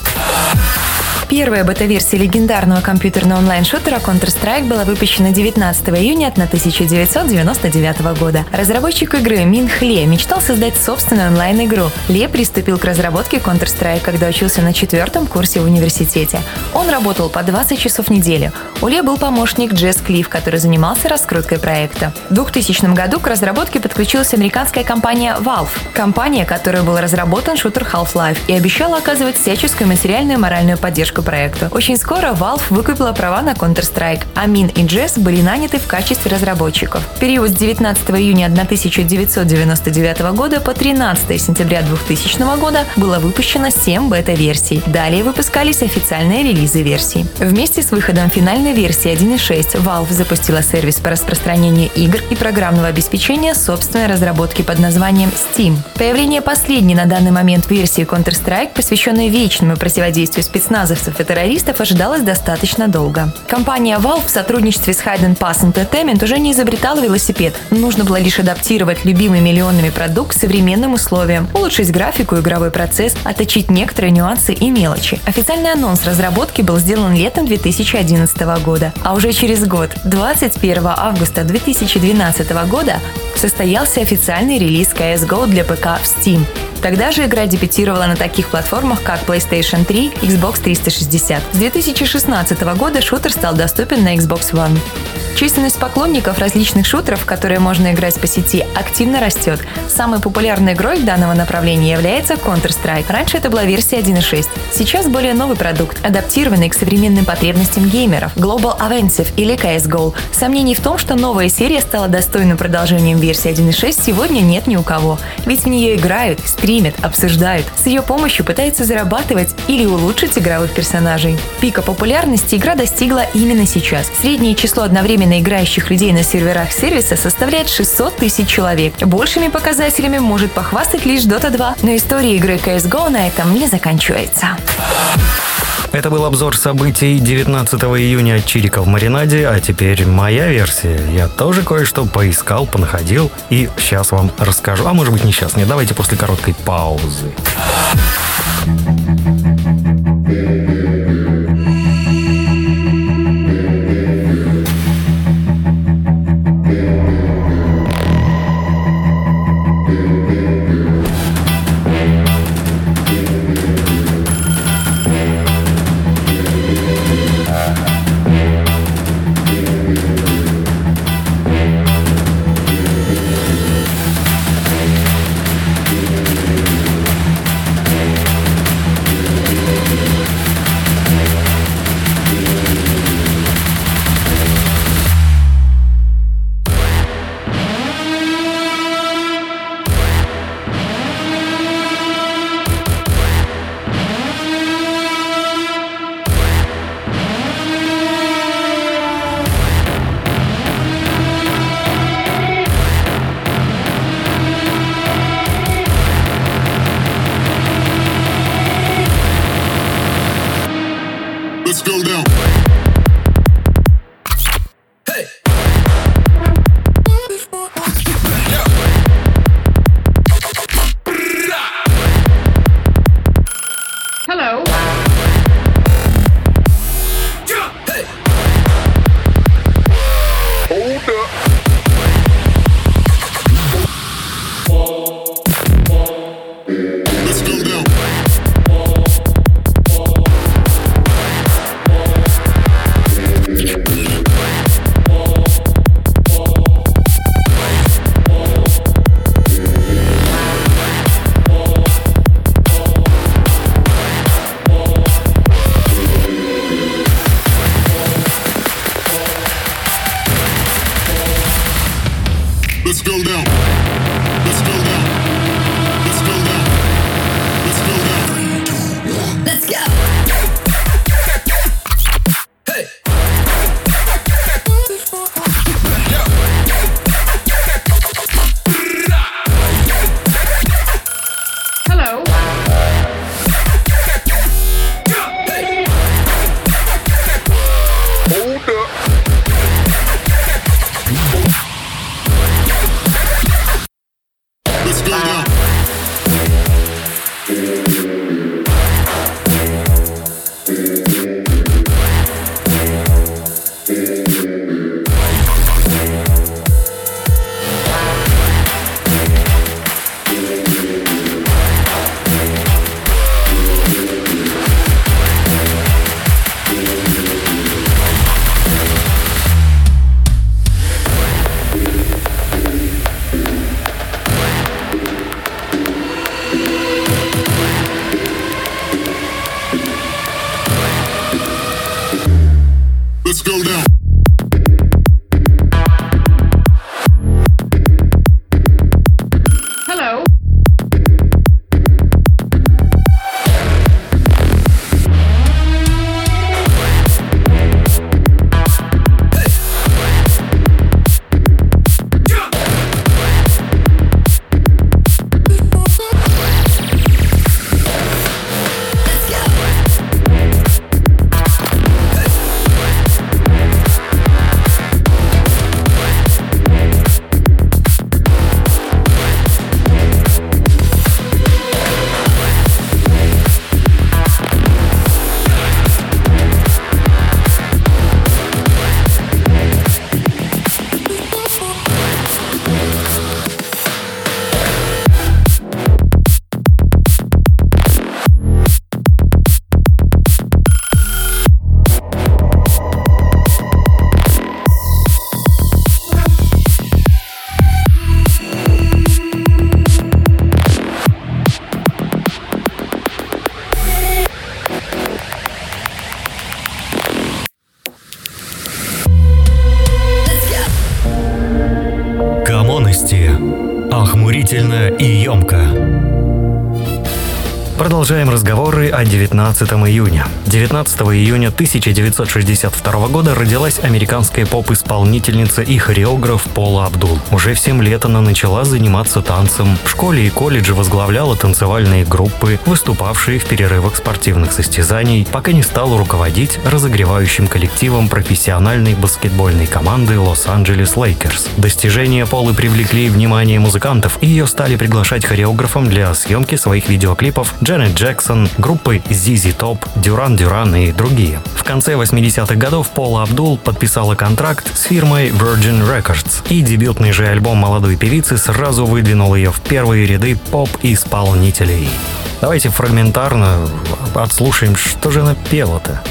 Первая 1.29 1.63
бета-версия 1.63 2.17
легендарного 2.17 2.81
компьютерного 2.81 3.37
онлайн-шутера 3.37 3.97
Counter-Strike 3.97 4.67
была 4.67 4.83
выпущена 4.83 5.29
19 5.29 5.89
июня 5.89 6.29
1999 6.29 8.19
года. 8.19 8.45
Разработчик 8.51 9.13
игры 9.13 9.43
Мин 9.45 9.69
Хле 9.69 10.07
мечтал 10.07 10.38
создать 10.41 10.77
собственную 10.77 11.29
онлайн-игру. 11.29 11.91
Ле 12.07 12.27
приступил 12.27 12.77
к 12.77 12.85
разработке 12.85 13.37
Counter-Strike, 13.37 14.01
когда 14.01 14.27
учился 14.27 14.61
на 14.61 14.73
четвертом 14.73 15.27
курсе 15.27 15.59
в 15.59 15.65
университете. 15.65 16.41
Он 16.73 16.89
работал 16.89 17.29
по 17.29 17.43
20 17.43 17.79
часов 17.79 18.07
в 18.07 18.09
неделю. 18.11 18.51
У 18.81 18.87
Ле 18.87 19.01
был 19.01 19.17
помощник 19.17 19.73
Джесс 19.73 19.97
Клифф, 19.97 20.29
который 20.29 20.59
занимался 20.59 21.09
раскруткой 21.09 21.59
проекта. 21.59 22.13
В 22.29 22.33
2000 22.33 22.93
году 22.93 23.19
к 23.19 23.27
разработке 23.27 23.79
подключилась 23.79 24.33
американская 24.33 24.83
компания 24.83 25.35
Valve, 25.39 25.69
компания, 25.93 26.45
которой 26.45 26.83
был 26.83 26.97
разработан 26.97 27.57
шутер 27.57 27.87
Half-Life 27.91 28.37
и 28.47 28.53
обещала 28.53 28.97
оказывать 28.97 29.37
всяческую 29.37 29.87
материальную 29.87 30.37
и 30.37 30.41
моральную 30.41 30.77
поддержку 30.77 31.21
проекту. 31.21 31.67
Очень 31.71 31.97
скоро 31.97 32.33
Valve 32.33 32.63
выкупила 32.69 33.11
права 33.11 33.41
на 33.41 33.51
Counter-Strike, 33.51 34.23
а 34.35 34.47
Min 34.47 34.71
и 34.73 34.85
Jess 34.85 35.19
были 35.19 35.41
наняты 35.41 35.79
в 35.79 35.87
качестве 35.87 36.31
разработчиков. 36.31 37.03
В 37.15 37.19
период 37.19 37.49
с 37.49 37.53
19 37.53 38.09
июня 38.11 38.45
1999 38.45 40.19
года 40.33 40.59
по 40.59 40.73
13 40.73 41.41
сентября 41.41 41.81
2000 41.81 42.59
года 42.59 42.85
было 42.95 43.19
выпущено 43.19 43.69
7 43.69 44.09
бета-версий. 44.09 44.81
Далее 44.85 45.23
выпускались 45.23 45.81
официальные 45.81 46.43
релизы 46.43 46.81
версий. 46.81 47.25
Вместе 47.37 47.81
с 47.81 47.91
выходом 47.91 48.29
финальной 48.29 48.73
версии 48.73 49.11
1.6 49.11 49.83
Valve 49.83 50.13
запустила 50.13 50.61
сервис 50.61 50.95
по 50.95 51.09
распространению 51.09 51.89
игр 51.95 52.19
и 52.29 52.35
программного 52.35 52.87
обеспечения 52.87 53.55
собственной 53.55 54.07
разработки 54.07 54.61
под 54.61 54.79
названием 54.79 55.29
Steam. 55.29 55.77
Появление 55.95 56.41
последней 56.41 56.95
на 56.95 57.05
данный 57.05 57.31
момент 57.31 57.69
версии 57.69 58.05
Counter-Strike, 58.05 58.73
посвященной 58.75 59.29
вечному 59.29 59.75
противодействию 59.77 60.43
спецназовцев 60.43 61.19
и 61.19 61.23
террористов 61.23 61.81
ожидалось 61.81 62.21
достаточно 62.21 62.87
долго. 62.87 63.33
Компания 63.47 63.97
Valve 63.97 64.27
в 64.27 64.29
сотрудничестве 64.29 64.93
с 64.93 64.99
Hayden 65.01 65.37
Pass 65.37 65.61
Entertainment 65.61 66.23
уже 66.23 66.39
не 66.39 66.51
изобретала 66.51 66.99
велосипед. 66.99 67.55
Нужно 67.71 68.03
было 68.03 68.17
лишь 68.17 68.39
адаптировать 68.39 69.05
любимый 69.05 69.41
миллионами 69.41 69.89
продукт 69.89 70.18
к 70.25 70.33
современным 70.33 70.93
условиям, 70.93 71.47
улучшить 71.53 71.91
графику 71.91 72.35
и 72.35 72.39
игровой 72.39 72.71
процесс, 72.71 73.15
отточить 73.23 73.69
некоторые 73.69 74.11
нюансы 74.11 74.53
и 74.53 74.69
мелочи. 74.69 75.19
Официальный 75.25 75.71
анонс 75.71 76.05
разработки 76.05 76.61
был 76.61 76.77
сделан 76.79 77.13
летом 77.13 77.45
2011 77.45 78.37
года, 78.63 78.93
а 79.03 79.13
уже 79.13 79.31
через 79.33 79.65
год, 79.65 79.91
21 80.05 80.83
августа 80.87 81.43
2012 81.43 82.51
года, 82.69 82.95
состоялся 83.35 84.01
официальный 84.01 84.57
релиз 84.57 84.89
CSGO 84.89 85.47
для 85.47 85.63
ПК 85.63 85.99
в 86.01 86.03
Steam. 86.03 86.45
Тогда 86.81 87.11
же 87.11 87.25
игра 87.25 87.45
дебютировала 87.45 88.05
на 88.05 88.15
таких 88.15 88.47
платформах, 88.47 89.03
как 89.03 89.23
PlayStation 89.23 89.83
3, 89.83 90.11
Xbox 90.21 90.61
360, 90.61 91.19
360. 91.19 91.43
С 91.53 91.57
2016 91.57 92.61
года 92.77 93.01
шутер 93.01 93.31
стал 93.31 93.55
доступен 93.55 94.03
на 94.03 94.15
Xbox 94.15 94.51
One. 94.51 94.77
Численность 95.35 95.79
поклонников 95.79 96.39
различных 96.39 96.85
шутеров, 96.85 97.25
которые 97.25 97.59
можно 97.59 97.93
играть 97.93 98.19
по 98.19 98.27
сети, 98.27 98.65
активно 98.75 99.19
растет. 99.19 99.61
Самой 99.99 100.21
популярной 100.21 100.75
игрой 100.75 101.01
данного 101.01 101.33
направления 101.33 101.91
является 101.91 102.35
Counter-Strike. 102.35 103.11
Раньше 103.11 103.35
это 103.35 103.49
была 103.49 103.65
версия 103.65 103.97
1.6. 103.97 104.47
Сейчас 104.71 105.07
более 105.07 105.33
новый 105.33 105.57
продукт, 105.57 105.97
адаптированный 106.05 106.69
к 106.69 106.73
современным 106.73 107.25
потребностям 107.25 107.83
геймеров– 107.83 108.33
Global 108.37 108.79
Offensive 108.79 109.27
или 109.35 109.55
CSGO. 109.55 110.13
Сомнений 110.31 110.73
в 110.73 110.79
том, 110.79 110.97
что 110.97 111.15
новая 111.15 111.49
серия 111.49 111.81
стала 111.81 112.07
достойным 112.07 112.57
продолжением 112.57 113.17
версии 113.17 113.51
1.6, 113.51 114.05
сегодня 114.05 114.39
нет 114.39 114.67
ни 114.67 114.77
у 114.77 114.83
кого. 114.83 115.19
Ведь 115.45 115.63
в 115.63 115.67
нее 115.67 115.97
играют, 115.97 116.39
стримят, 116.45 116.95
обсуждают. 117.03 117.65
С 117.75 117.85
ее 117.85 118.01
помощью 118.01 118.45
пытаются 118.45 118.85
зарабатывать 118.85 119.53
или 119.67 119.85
улучшить 119.85 120.37
игровых 120.37 120.71
персонажей. 120.71 121.37
Пика 121.59 121.81
популярности 121.81 122.55
игра 122.55 122.75
достигла 122.75 123.25
именно 123.33 123.67
сейчас. 123.67 124.09
Среднее 124.21 124.55
число 124.55 124.83
одновременно 124.83 125.41
играющих 125.41 125.89
людей 125.89 126.13
на 126.13 126.23
серверах 126.23 126.71
сервиса 126.71 127.17
составляет 127.17 127.67
600 127.67 128.15
тысяч 128.15 128.47
человек. 128.47 128.93
Большими 129.05 129.49
показателями 129.49 129.88
может 130.19 130.51
похвастать 130.51 131.05
лишь 131.05 131.23
Dota 131.23 131.49
2, 131.49 131.75
но 131.81 131.95
история 131.95 132.35
игры 132.35 132.55
CSGO 132.55 133.09
на 133.09 133.27
этом 133.27 133.53
не 133.53 133.67
заканчивается. 133.67 134.49
Это 135.91 136.11
был 136.11 136.25
обзор 136.25 136.55
событий 136.55 137.17
19 137.17 137.81
июня 137.83 138.35
от 138.35 138.45
Чирика 138.45 138.81
в 138.81 138.87
маринаде, 138.87 139.47
а 139.47 139.59
теперь 139.59 140.05
моя 140.05 140.47
версия. 140.47 140.99
Я 141.11 141.27
тоже 141.27 141.63
кое-что 141.63 142.05
поискал, 142.05 142.67
понаходил 142.67 143.31
и 143.49 143.67
сейчас 143.77 144.11
вам 144.11 144.31
расскажу. 144.37 144.85
А 144.85 144.93
может 144.93 145.11
быть 145.11 145.23
не 145.23 145.31
сейчас, 145.31 145.55
не 145.55 145.65
давайте 145.65 145.95
после 145.95 146.17
короткой 146.17 146.53
паузы. 146.53 147.31
19 419.09 419.67
июня. 419.89 420.27
19 420.45 421.01
июня 421.01 421.47
1962 421.47 423.07
года 423.07 423.33
родилась 423.33 423.79
американская 423.79 424.45
поп-исполнительница 424.45 425.63
и 425.63 425.79
хореограф 425.79 426.43
Пола 426.43 426.85
Абдул. 426.85 427.19
Уже 427.31 427.55
в 427.55 427.59
7 427.59 427.81
лет 427.83 428.05
она 428.05 428.21
начала 428.21 428.65
заниматься 428.65 429.21
танцем. 429.21 429.77
В 429.83 429.89
школе 429.89 430.27
и 430.27 430.29
колледже 430.29 430.75
возглавляла 430.75 431.35
танцевальные 431.35 432.05
группы, 432.05 432.59
выступавшие 432.67 433.39
в 433.39 433.45
перерывах 433.45 433.95
спортивных 433.95 434.51
состязаний, 434.51 435.27
пока 435.31 435.53
не 435.53 435.63
стала 435.63 435.97
руководить 435.97 436.59
разогревающим 436.63 437.47
коллективом 437.47 438.09
профессиональной 438.09 438.93
баскетбольной 438.93 439.65
команды 439.65 440.19
Лос-Анджелес 440.19 440.95
Лейкерс. 440.95 441.47
Достижения 441.57 442.27
Полы 442.27 442.53
привлекли 442.53 443.09
внимание 443.09 443.59
музыкантов, 443.59 444.19
и 444.21 444.27
ее 444.27 444.45
стали 444.45 444.75
приглашать 444.75 445.25
хореографом 445.25 445.89
для 445.89 446.13
съемки 446.13 446.55
своих 446.55 446.89
видеоклипов 446.89 447.55
Джанет 447.63 447.95
Джексон, 447.95 448.47
группы 448.59 448.98
Джи, 449.07 449.13
ZZ 449.13 449.51
Top, 449.51 449.85
Duran 449.95 450.35
Duran 450.35 450.75
и 450.75 450.91
другие. 450.91 451.41
В 451.55 451.63
конце 451.63 451.93
80-х 451.93 452.55
годов 452.55 452.89
Пола 452.89 453.23
Абдул 453.23 453.57
подписала 453.57 454.15
контракт 454.15 454.75
с 454.75 454.83
фирмой 454.83 455.29
Virgin 455.29 455.87
Records, 455.87 456.47
и 456.49 456.61
дебютный 456.61 457.11
же 457.11 457.27
альбом 457.27 457.57
молодой 457.57 457.95
певицы 457.95 458.37
сразу 458.37 458.85
выдвинул 458.85 459.35
ее 459.35 459.51
в 459.51 459.61
первые 459.61 460.05
ряды 460.05 460.35
поп-исполнителей. 460.35 461.89
Давайте 462.41 462.69
фрагментарно 462.69 463.67
отслушаем, 464.15 464.75
что 464.75 465.11
же 465.11 465.21
она 465.21 465.35
пела-то. 465.35 466.01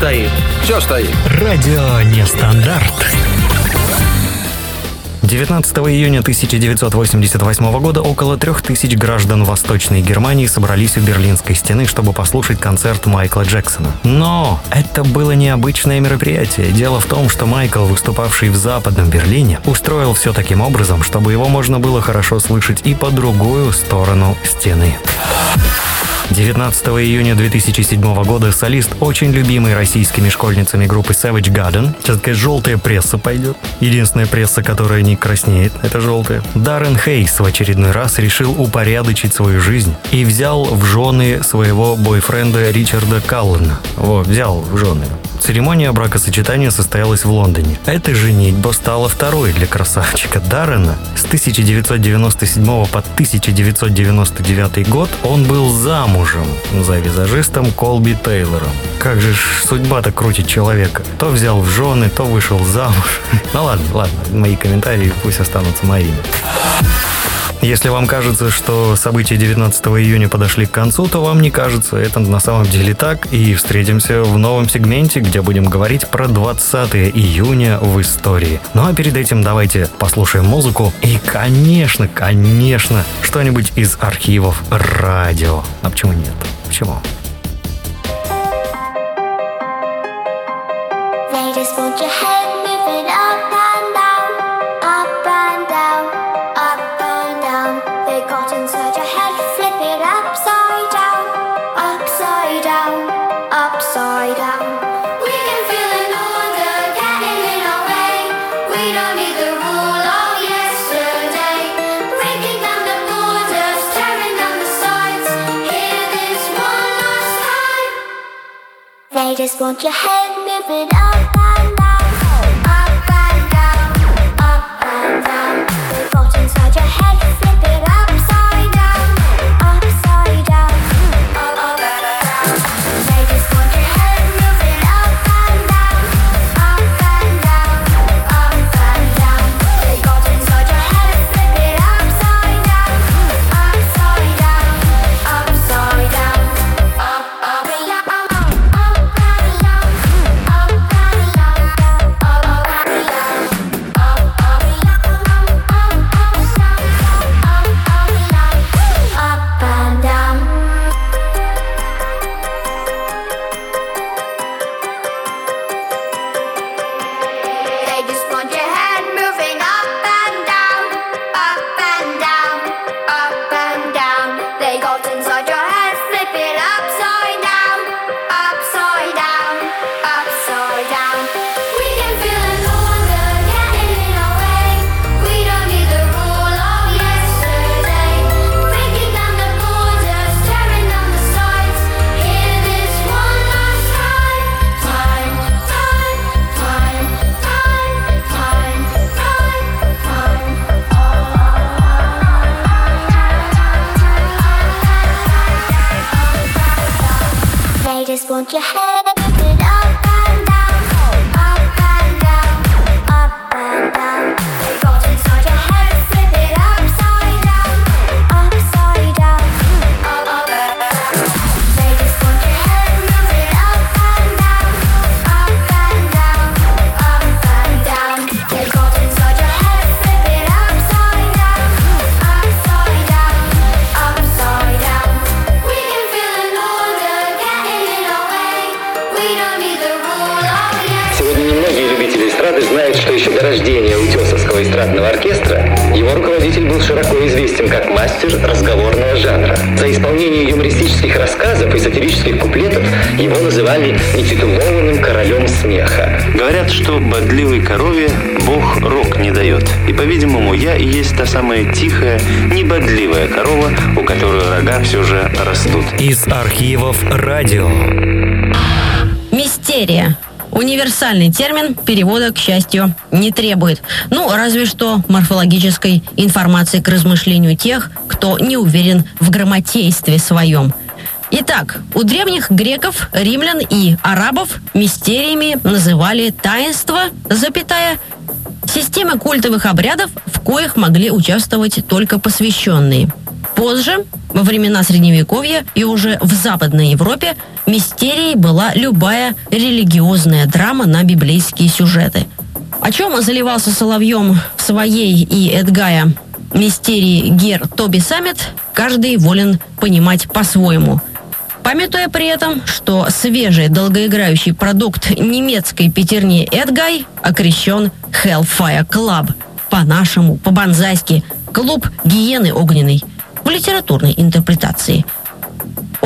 стоит. 0.00 0.30
Все 0.62 0.80
стоит. 0.80 1.14
Радио 1.42 2.00
Нестандарт. 2.00 3.06
19 5.20 5.76
июня 5.76 6.20
1988 6.20 7.78
года 7.80 8.00
около 8.00 8.38
трех 8.38 8.62
тысяч 8.62 8.96
граждан 8.96 9.44
Восточной 9.44 10.00
Германии 10.00 10.46
собрались 10.46 10.96
у 10.96 11.00
Берлинской 11.00 11.54
стены, 11.54 11.84
чтобы 11.86 12.14
послушать 12.14 12.58
концерт 12.58 13.04
Майкла 13.04 13.42
Джексона. 13.42 13.92
Но 14.02 14.58
это 14.70 15.04
было 15.04 15.32
необычное 15.32 16.00
мероприятие. 16.00 16.72
Дело 16.72 16.98
в 16.98 17.04
том, 17.04 17.28
что 17.28 17.44
Майкл, 17.44 17.84
выступавший 17.84 18.48
в 18.48 18.56
Западном 18.56 19.10
Берлине, 19.10 19.60
устроил 19.66 20.14
все 20.14 20.32
таким 20.32 20.62
образом, 20.62 21.02
чтобы 21.02 21.32
его 21.32 21.46
можно 21.50 21.78
было 21.78 22.00
хорошо 22.00 22.40
слышать 22.40 22.80
и 22.84 22.94
по 22.94 23.10
другую 23.10 23.70
сторону 23.72 24.34
стены. 24.44 24.96
19 26.30 26.86
июня 26.86 27.34
2007 27.34 28.00
года 28.22 28.52
солист 28.52 28.90
очень 29.00 29.32
любимой 29.32 29.74
российскими 29.74 30.28
школьницами 30.28 30.86
группы 30.86 31.12
Savage 31.12 31.52
Garden, 31.52 31.92
сейчас 32.00 32.18
такая 32.18 32.34
желтая 32.36 32.78
пресса 32.78 33.18
пойдет, 33.18 33.56
единственная 33.80 34.26
пресса, 34.26 34.62
которая 34.62 35.02
не 35.02 35.16
краснеет, 35.16 35.72
это 35.82 36.00
желтая, 36.00 36.42
Даррен 36.54 36.96
Хейс 36.96 37.40
в 37.40 37.44
очередной 37.44 37.90
раз 37.90 38.18
решил 38.18 38.52
упорядочить 38.60 39.34
свою 39.34 39.60
жизнь 39.60 39.94
и 40.12 40.24
взял 40.24 40.64
в 40.64 40.84
жены 40.84 41.42
своего 41.42 41.96
бойфренда 41.96 42.70
Ричарда 42.70 43.20
Каллена. 43.20 43.80
Вот, 43.96 44.28
взял 44.28 44.60
в 44.60 44.76
жены. 44.76 45.06
Церемония 45.40 45.90
бракосочетания 45.90 46.70
состоялась 46.70 47.24
в 47.24 47.30
Лондоне. 47.30 47.78
Эта 47.86 48.14
женитьба 48.14 48.72
стала 48.72 49.08
второй 49.08 49.52
для 49.52 49.66
красавчика 49.66 50.38
Даррена. 50.38 50.98
С 51.16 51.24
1997 51.24 52.64
по 52.64 52.98
1999 52.98 54.88
год 54.88 55.08
он 55.24 55.44
был 55.44 55.72
замужем 56.20 56.46
за 56.84 56.98
визажистом 56.98 57.70
Колби 57.72 58.14
Тейлором. 58.14 58.70
Как 58.98 59.20
же 59.20 59.34
судьба-то 59.64 60.12
крутит 60.12 60.46
человека. 60.46 61.02
То 61.18 61.28
взял 61.28 61.60
в 61.60 61.68
жены, 61.68 62.08
то 62.08 62.24
вышел 62.24 62.58
замуж. 62.64 63.20
Ну 63.52 63.64
ладно, 63.64 63.84
ладно, 63.92 64.18
мои 64.32 64.56
комментарии 64.56 65.12
пусть 65.22 65.40
останутся 65.40 65.86
моими. 65.86 66.14
Если 67.62 67.90
вам 67.90 68.06
кажется, 68.06 68.50
что 68.50 68.96
события 68.96 69.36
19 69.36 69.86
июня 69.86 70.30
подошли 70.30 70.64
к 70.64 70.70
концу, 70.70 71.06
то 71.08 71.22
вам 71.22 71.42
не 71.42 71.50
кажется. 71.50 71.98
Это 71.98 72.18
на 72.20 72.40
самом 72.40 72.64
деле 72.64 72.94
так. 72.94 73.26
И 73.32 73.54
встретимся 73.54 74.22
в 74.22 74.38
новом 74.38 74.66
сегменте, 74.68 75.20
где 75.20 75.42
будем 75.42 75.64
говорить 75.64 76.08
про 76.08 76.26
20 76.26 76.94
июня 76.94 77.78
в 77.78 78.00
истории. 78.00 78.60
Ну 78.72 78.86
а 78.86 78.94
перед 78.94 79.14
этим 79.16 79.42
давайте 79.42 79.88
послушаем 79.98 80.46
музыку. 80.46 80.94
И, 81.02 81.18
конечно, 81.26 82.08
конечно, 82.08 83.04
что-нибудь 83.20 83.72
из 83.76 83.98
архивов 84.00 84.62
радио. 84.70 85.62
А 85.82 85.90
почему 85.90 86.14
нет? 86.14 86.34
Почему? 86.66 86.96
Want 119.60 119.82
your 119.82 119.92
head 119.92 120.29
Универсальный 271.20 271.32
термин 271.32 271.74
перевода, 271.74 272.32
к 272.32 272.38
счастью, 272.38 272.94
не 273.10 273.30
требует. 273.30 273.82
Ну, 274.08 274.30
разве 274.34 274.64
что 274.64 275.02
морфологической 275.08 276.02
информации 276.16 276.80
к 276.80 276.88
размышлению 276.88 277.56
тех, 277.56 277.90
кто 278.08 278.38
не 278.38 278.56
уверен 278.56 279.04
в 279.20 279.28
грамотействе 279.28 280.18
своем. 280.18 280.72
Итак, 281.30 281.80
у 281.94 282.04
древних 282.04 282.50
греков, 282.50 283.10
римлян 283.12 283.58
и 283.58 283.96
арабов 284.02 284.60
мистериями 284.72 285.58
называли 285.62 286.30
таинство, 286.30 287.10
запятая, 287.28 287.98
системы 288.66 289.18
культовых 289.18 289.66
обрядов, 289.66 290.10
в 290.24 290.40
коих 290.40 290.76
могли 290.76 291.10
участвовать 291.10 291.86
только 291.86 292.18
посвященные. 292.18 293.12
Позже, 293.54 294.06
во 294.30 294.42
времена 294.42 294.82
Средневековья 294.82 295.64
и 295.74 295.84
уже 295.84 296.18
в 296.22 296.32
Западной 296.32 296.92
Европе, 296.92 297.36
мистерией 297.70 298.34
была 298.34 298.74
любая 298.74 299.34
религиозная 299.50 300.46
драма 300.46 300.86
на 300.86 301.02
библейские 301.04 301.68
сюжеты. 301.68 302.26
О 302.80 302.90
чем 302.90 303.20
заливался 303.22 303.70
соловьем 303.70 304.40
в 304.56 304.62
своей 304.62 305.22
и 305.22 305.48
Эдгая 305.50 306.12
мистерии 306.52 307.28
Гер 307.28 307.68
Тоби 307.68 307.98
Саммит, 307.98 308.38
каждый 308.74 309.16
волен 309.16 309.60
понимать 309.78 310.28
по-своему. 310.30 311.00
Памятуя 311.62 312.08
при 312.08 312.26
этом, 312.26 312.66
что 312.66 313.06
свежий 313.10 313.68
долгоиграющий 313.68 314.54
продукт 314.54 315.10
немецкой 315.10 315.90
пятерни 315.90 316.48
Эдгай 316.50 317.06
окрещен 317.22 317.92
Hellfire 318.24 318.86
Club. 318.86 319.32
По-нашему, 319.68 320.36
по-банзайски, 320.36 321.22
клуб 321.52 321.86
гиены 322.04 322.52
огненной 322.52 323.04
в 323.44 323.48
литературной 323.48 324.14
интерпретации. 324.16 325.04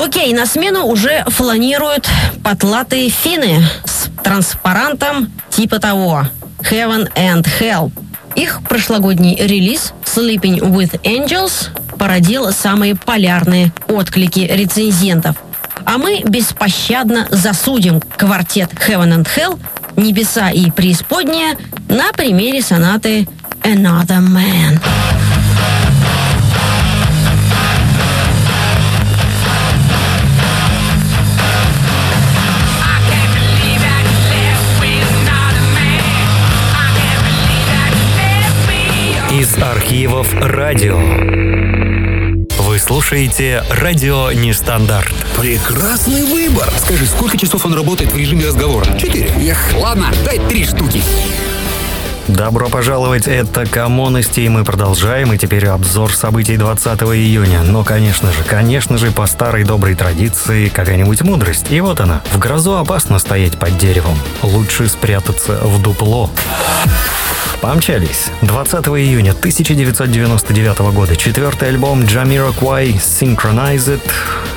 Окей, 0.05 0.35
на 0.35 0.45
смену 0.45 0.85
уже 0.85 1.25
фланируют 1.29 2.07
потлатые 2.43 3.09
финны 3.09 3.67
с 3.87 4.11
транспарантом 4.23 5.33
типа 5.49 5.79
того 5.79 6.27
Heaven 6.59 7.11
and 7.15 7.49
Hell. 7.59 7.91
Их 8.35 8.61
прошлогодний 8.69 9.35
релиз 9.35 9.95
Sleeping 10.05 10.61
with 10.61 11.01
Angels 11.05 11.71
породил 11.99 12.53
самые 12.53 12.97
полярные 12.97 13.73
отклики 13.89 14.41
рецензентов. 14.41 15.37
А 15.87 15.97
мы 15.97 16.21
беспощадно 16.23 17.27
засудим 17.31 18.03
квартет 18.03 18.75
Heaven 18.75 19.23
and 19.23 19.29
Hell, 19.35 19.59
Небеса 19.97 20.51
и 20.51 20.71
Преисподняя 20.71 21.57
на 21.89 22.13
примере 22.13 22.61
сонаты 22.61 23.27
Another 23.63 24.21
Man. 24.21 24.79
Архивов 39.85 40.32
радио. 40.41 40.99
Вы 42.59 42.78
слушаете 42.78 43.62
«Радио 43.68 44.32
Нестандарт». 44.32 45.12
Прекрасный 45.39 46.24
выбор. 46.24 46.72
Скажи, 46.78 47.05
сколько 47.05 47.37
часов 47.37 47.66
он 47.66 47.74
работает 47.74 48.11
в 48.11 48.16
режиме 48.16 48.47
разговора? 48.47 48.87
Четыре. 48.99 49.30
Эх, 49.47 49.74
ладно, 49.76 50.11
дай 50.24 50.39
три 50.39 50.64
штуки. 50.64 51.03
Добро 52.29 52.70
пожаловать, 52.70 53.29
это 53.29 53.66
Коммонности, 53.66 54.41
и 54.41 54.49
мы 54.49 54.64
продолжаем, 54.64 55.35
и 55.35 55.39
теперь 55.39 55.66
обзор 55.66 56.14
событий 56.14 56.57
20 56.57 57.03
июня. 57.03 57.62
Но, 57.62 57.85
конечно 57.85 58.33
же, 58.33 58.43
конечно 58.45 58.97
же, 58.97 59.11
по 59.11 59.27
старой 59.27 59.64
доброй 59.64 59.95
традиции, 59.95 60.68
какая-нибудь 60.68 61.20
мудрость. 61.20 61.66
И 61.70 61.81
вот 61.83 62.01
она. 62.01 62.22
В 62.33 62.39
грозу 62.39 62.79
опасно 62.79 63.18
стоять 63.18 63.59
под 63.59 63.77
деревом. 63.77 64.18
Лучше 64.43 64.89
спрятаться 64.89 65.59
в 65.62 65.83
дупло. 65.83 66.31
Помчались. 67.61 68.31
20 68.43 68.87
июня 68.89 69.33
1999 69.33 70.79
года 70.95 71.16
четвертый 71.16 71.68
альбом 71.68 72.03
Jamiroquai 72.03 72.95
Synchronized 72.97 74.01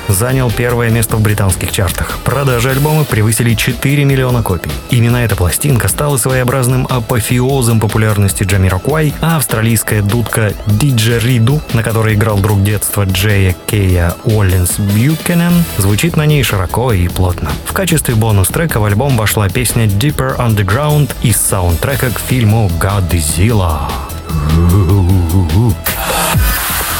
занял 0.08 0.50
первое 0.50 0.90
место 0.90 1.16
в 1.16 1.22
британских 1.22 1.72
чартах. 1.72 2.18
Продажи 2.24 2.70
альбома 2.70 3.04
превысили 3.04 3.54
4 3.54 4.04
миллиона 4.04 4.42
копий. 4.42 4.70
Именно 4.90 5.18
эта 5.18 5.36
пластинка 5.36 5.88
стала 5.88 6.16
своеобразным 6.16 6.86
апофеозом 6.88 7.57
популярности 7.80 8.44
Jamiroquai, 8.44 9.14
а 9.20 9.36
австралийская 9.36 10.02
дудка 10.02 10.52
Диджериду, 10.66 11.60
на 11.72 11.82
которой 11.82 12.14
играл 12.14 12.38
друг 12.38 12.62
детства 12.62 13.04
Джея 13.04 13.54
Кея 13.66 14.14
Уоллинс 14.24 14.78
Бьюкенен, 14.78 15.64
звучит 15.76 16.16
на 16.16 16.24
ней 16.26 16.42
широко 16.42 16.92
и 16.92 17.08
плотно. 17.08 17.50
В 17.64 17.72
качестве 17.72 18.14
бонус-трека 18.14 18.80
в 18.80 18.84
альбом 18.84 19.16
вошла 19.16 19.48
песня 19.48 19.86
Deeper 19.86 20.38
Underground 20.38 21.10
из 21.22 21.36
саундтрека 21.36 22.10
к 22.10 22.20
фильму 22.20 22.70
Godzilla. 22.80 23.90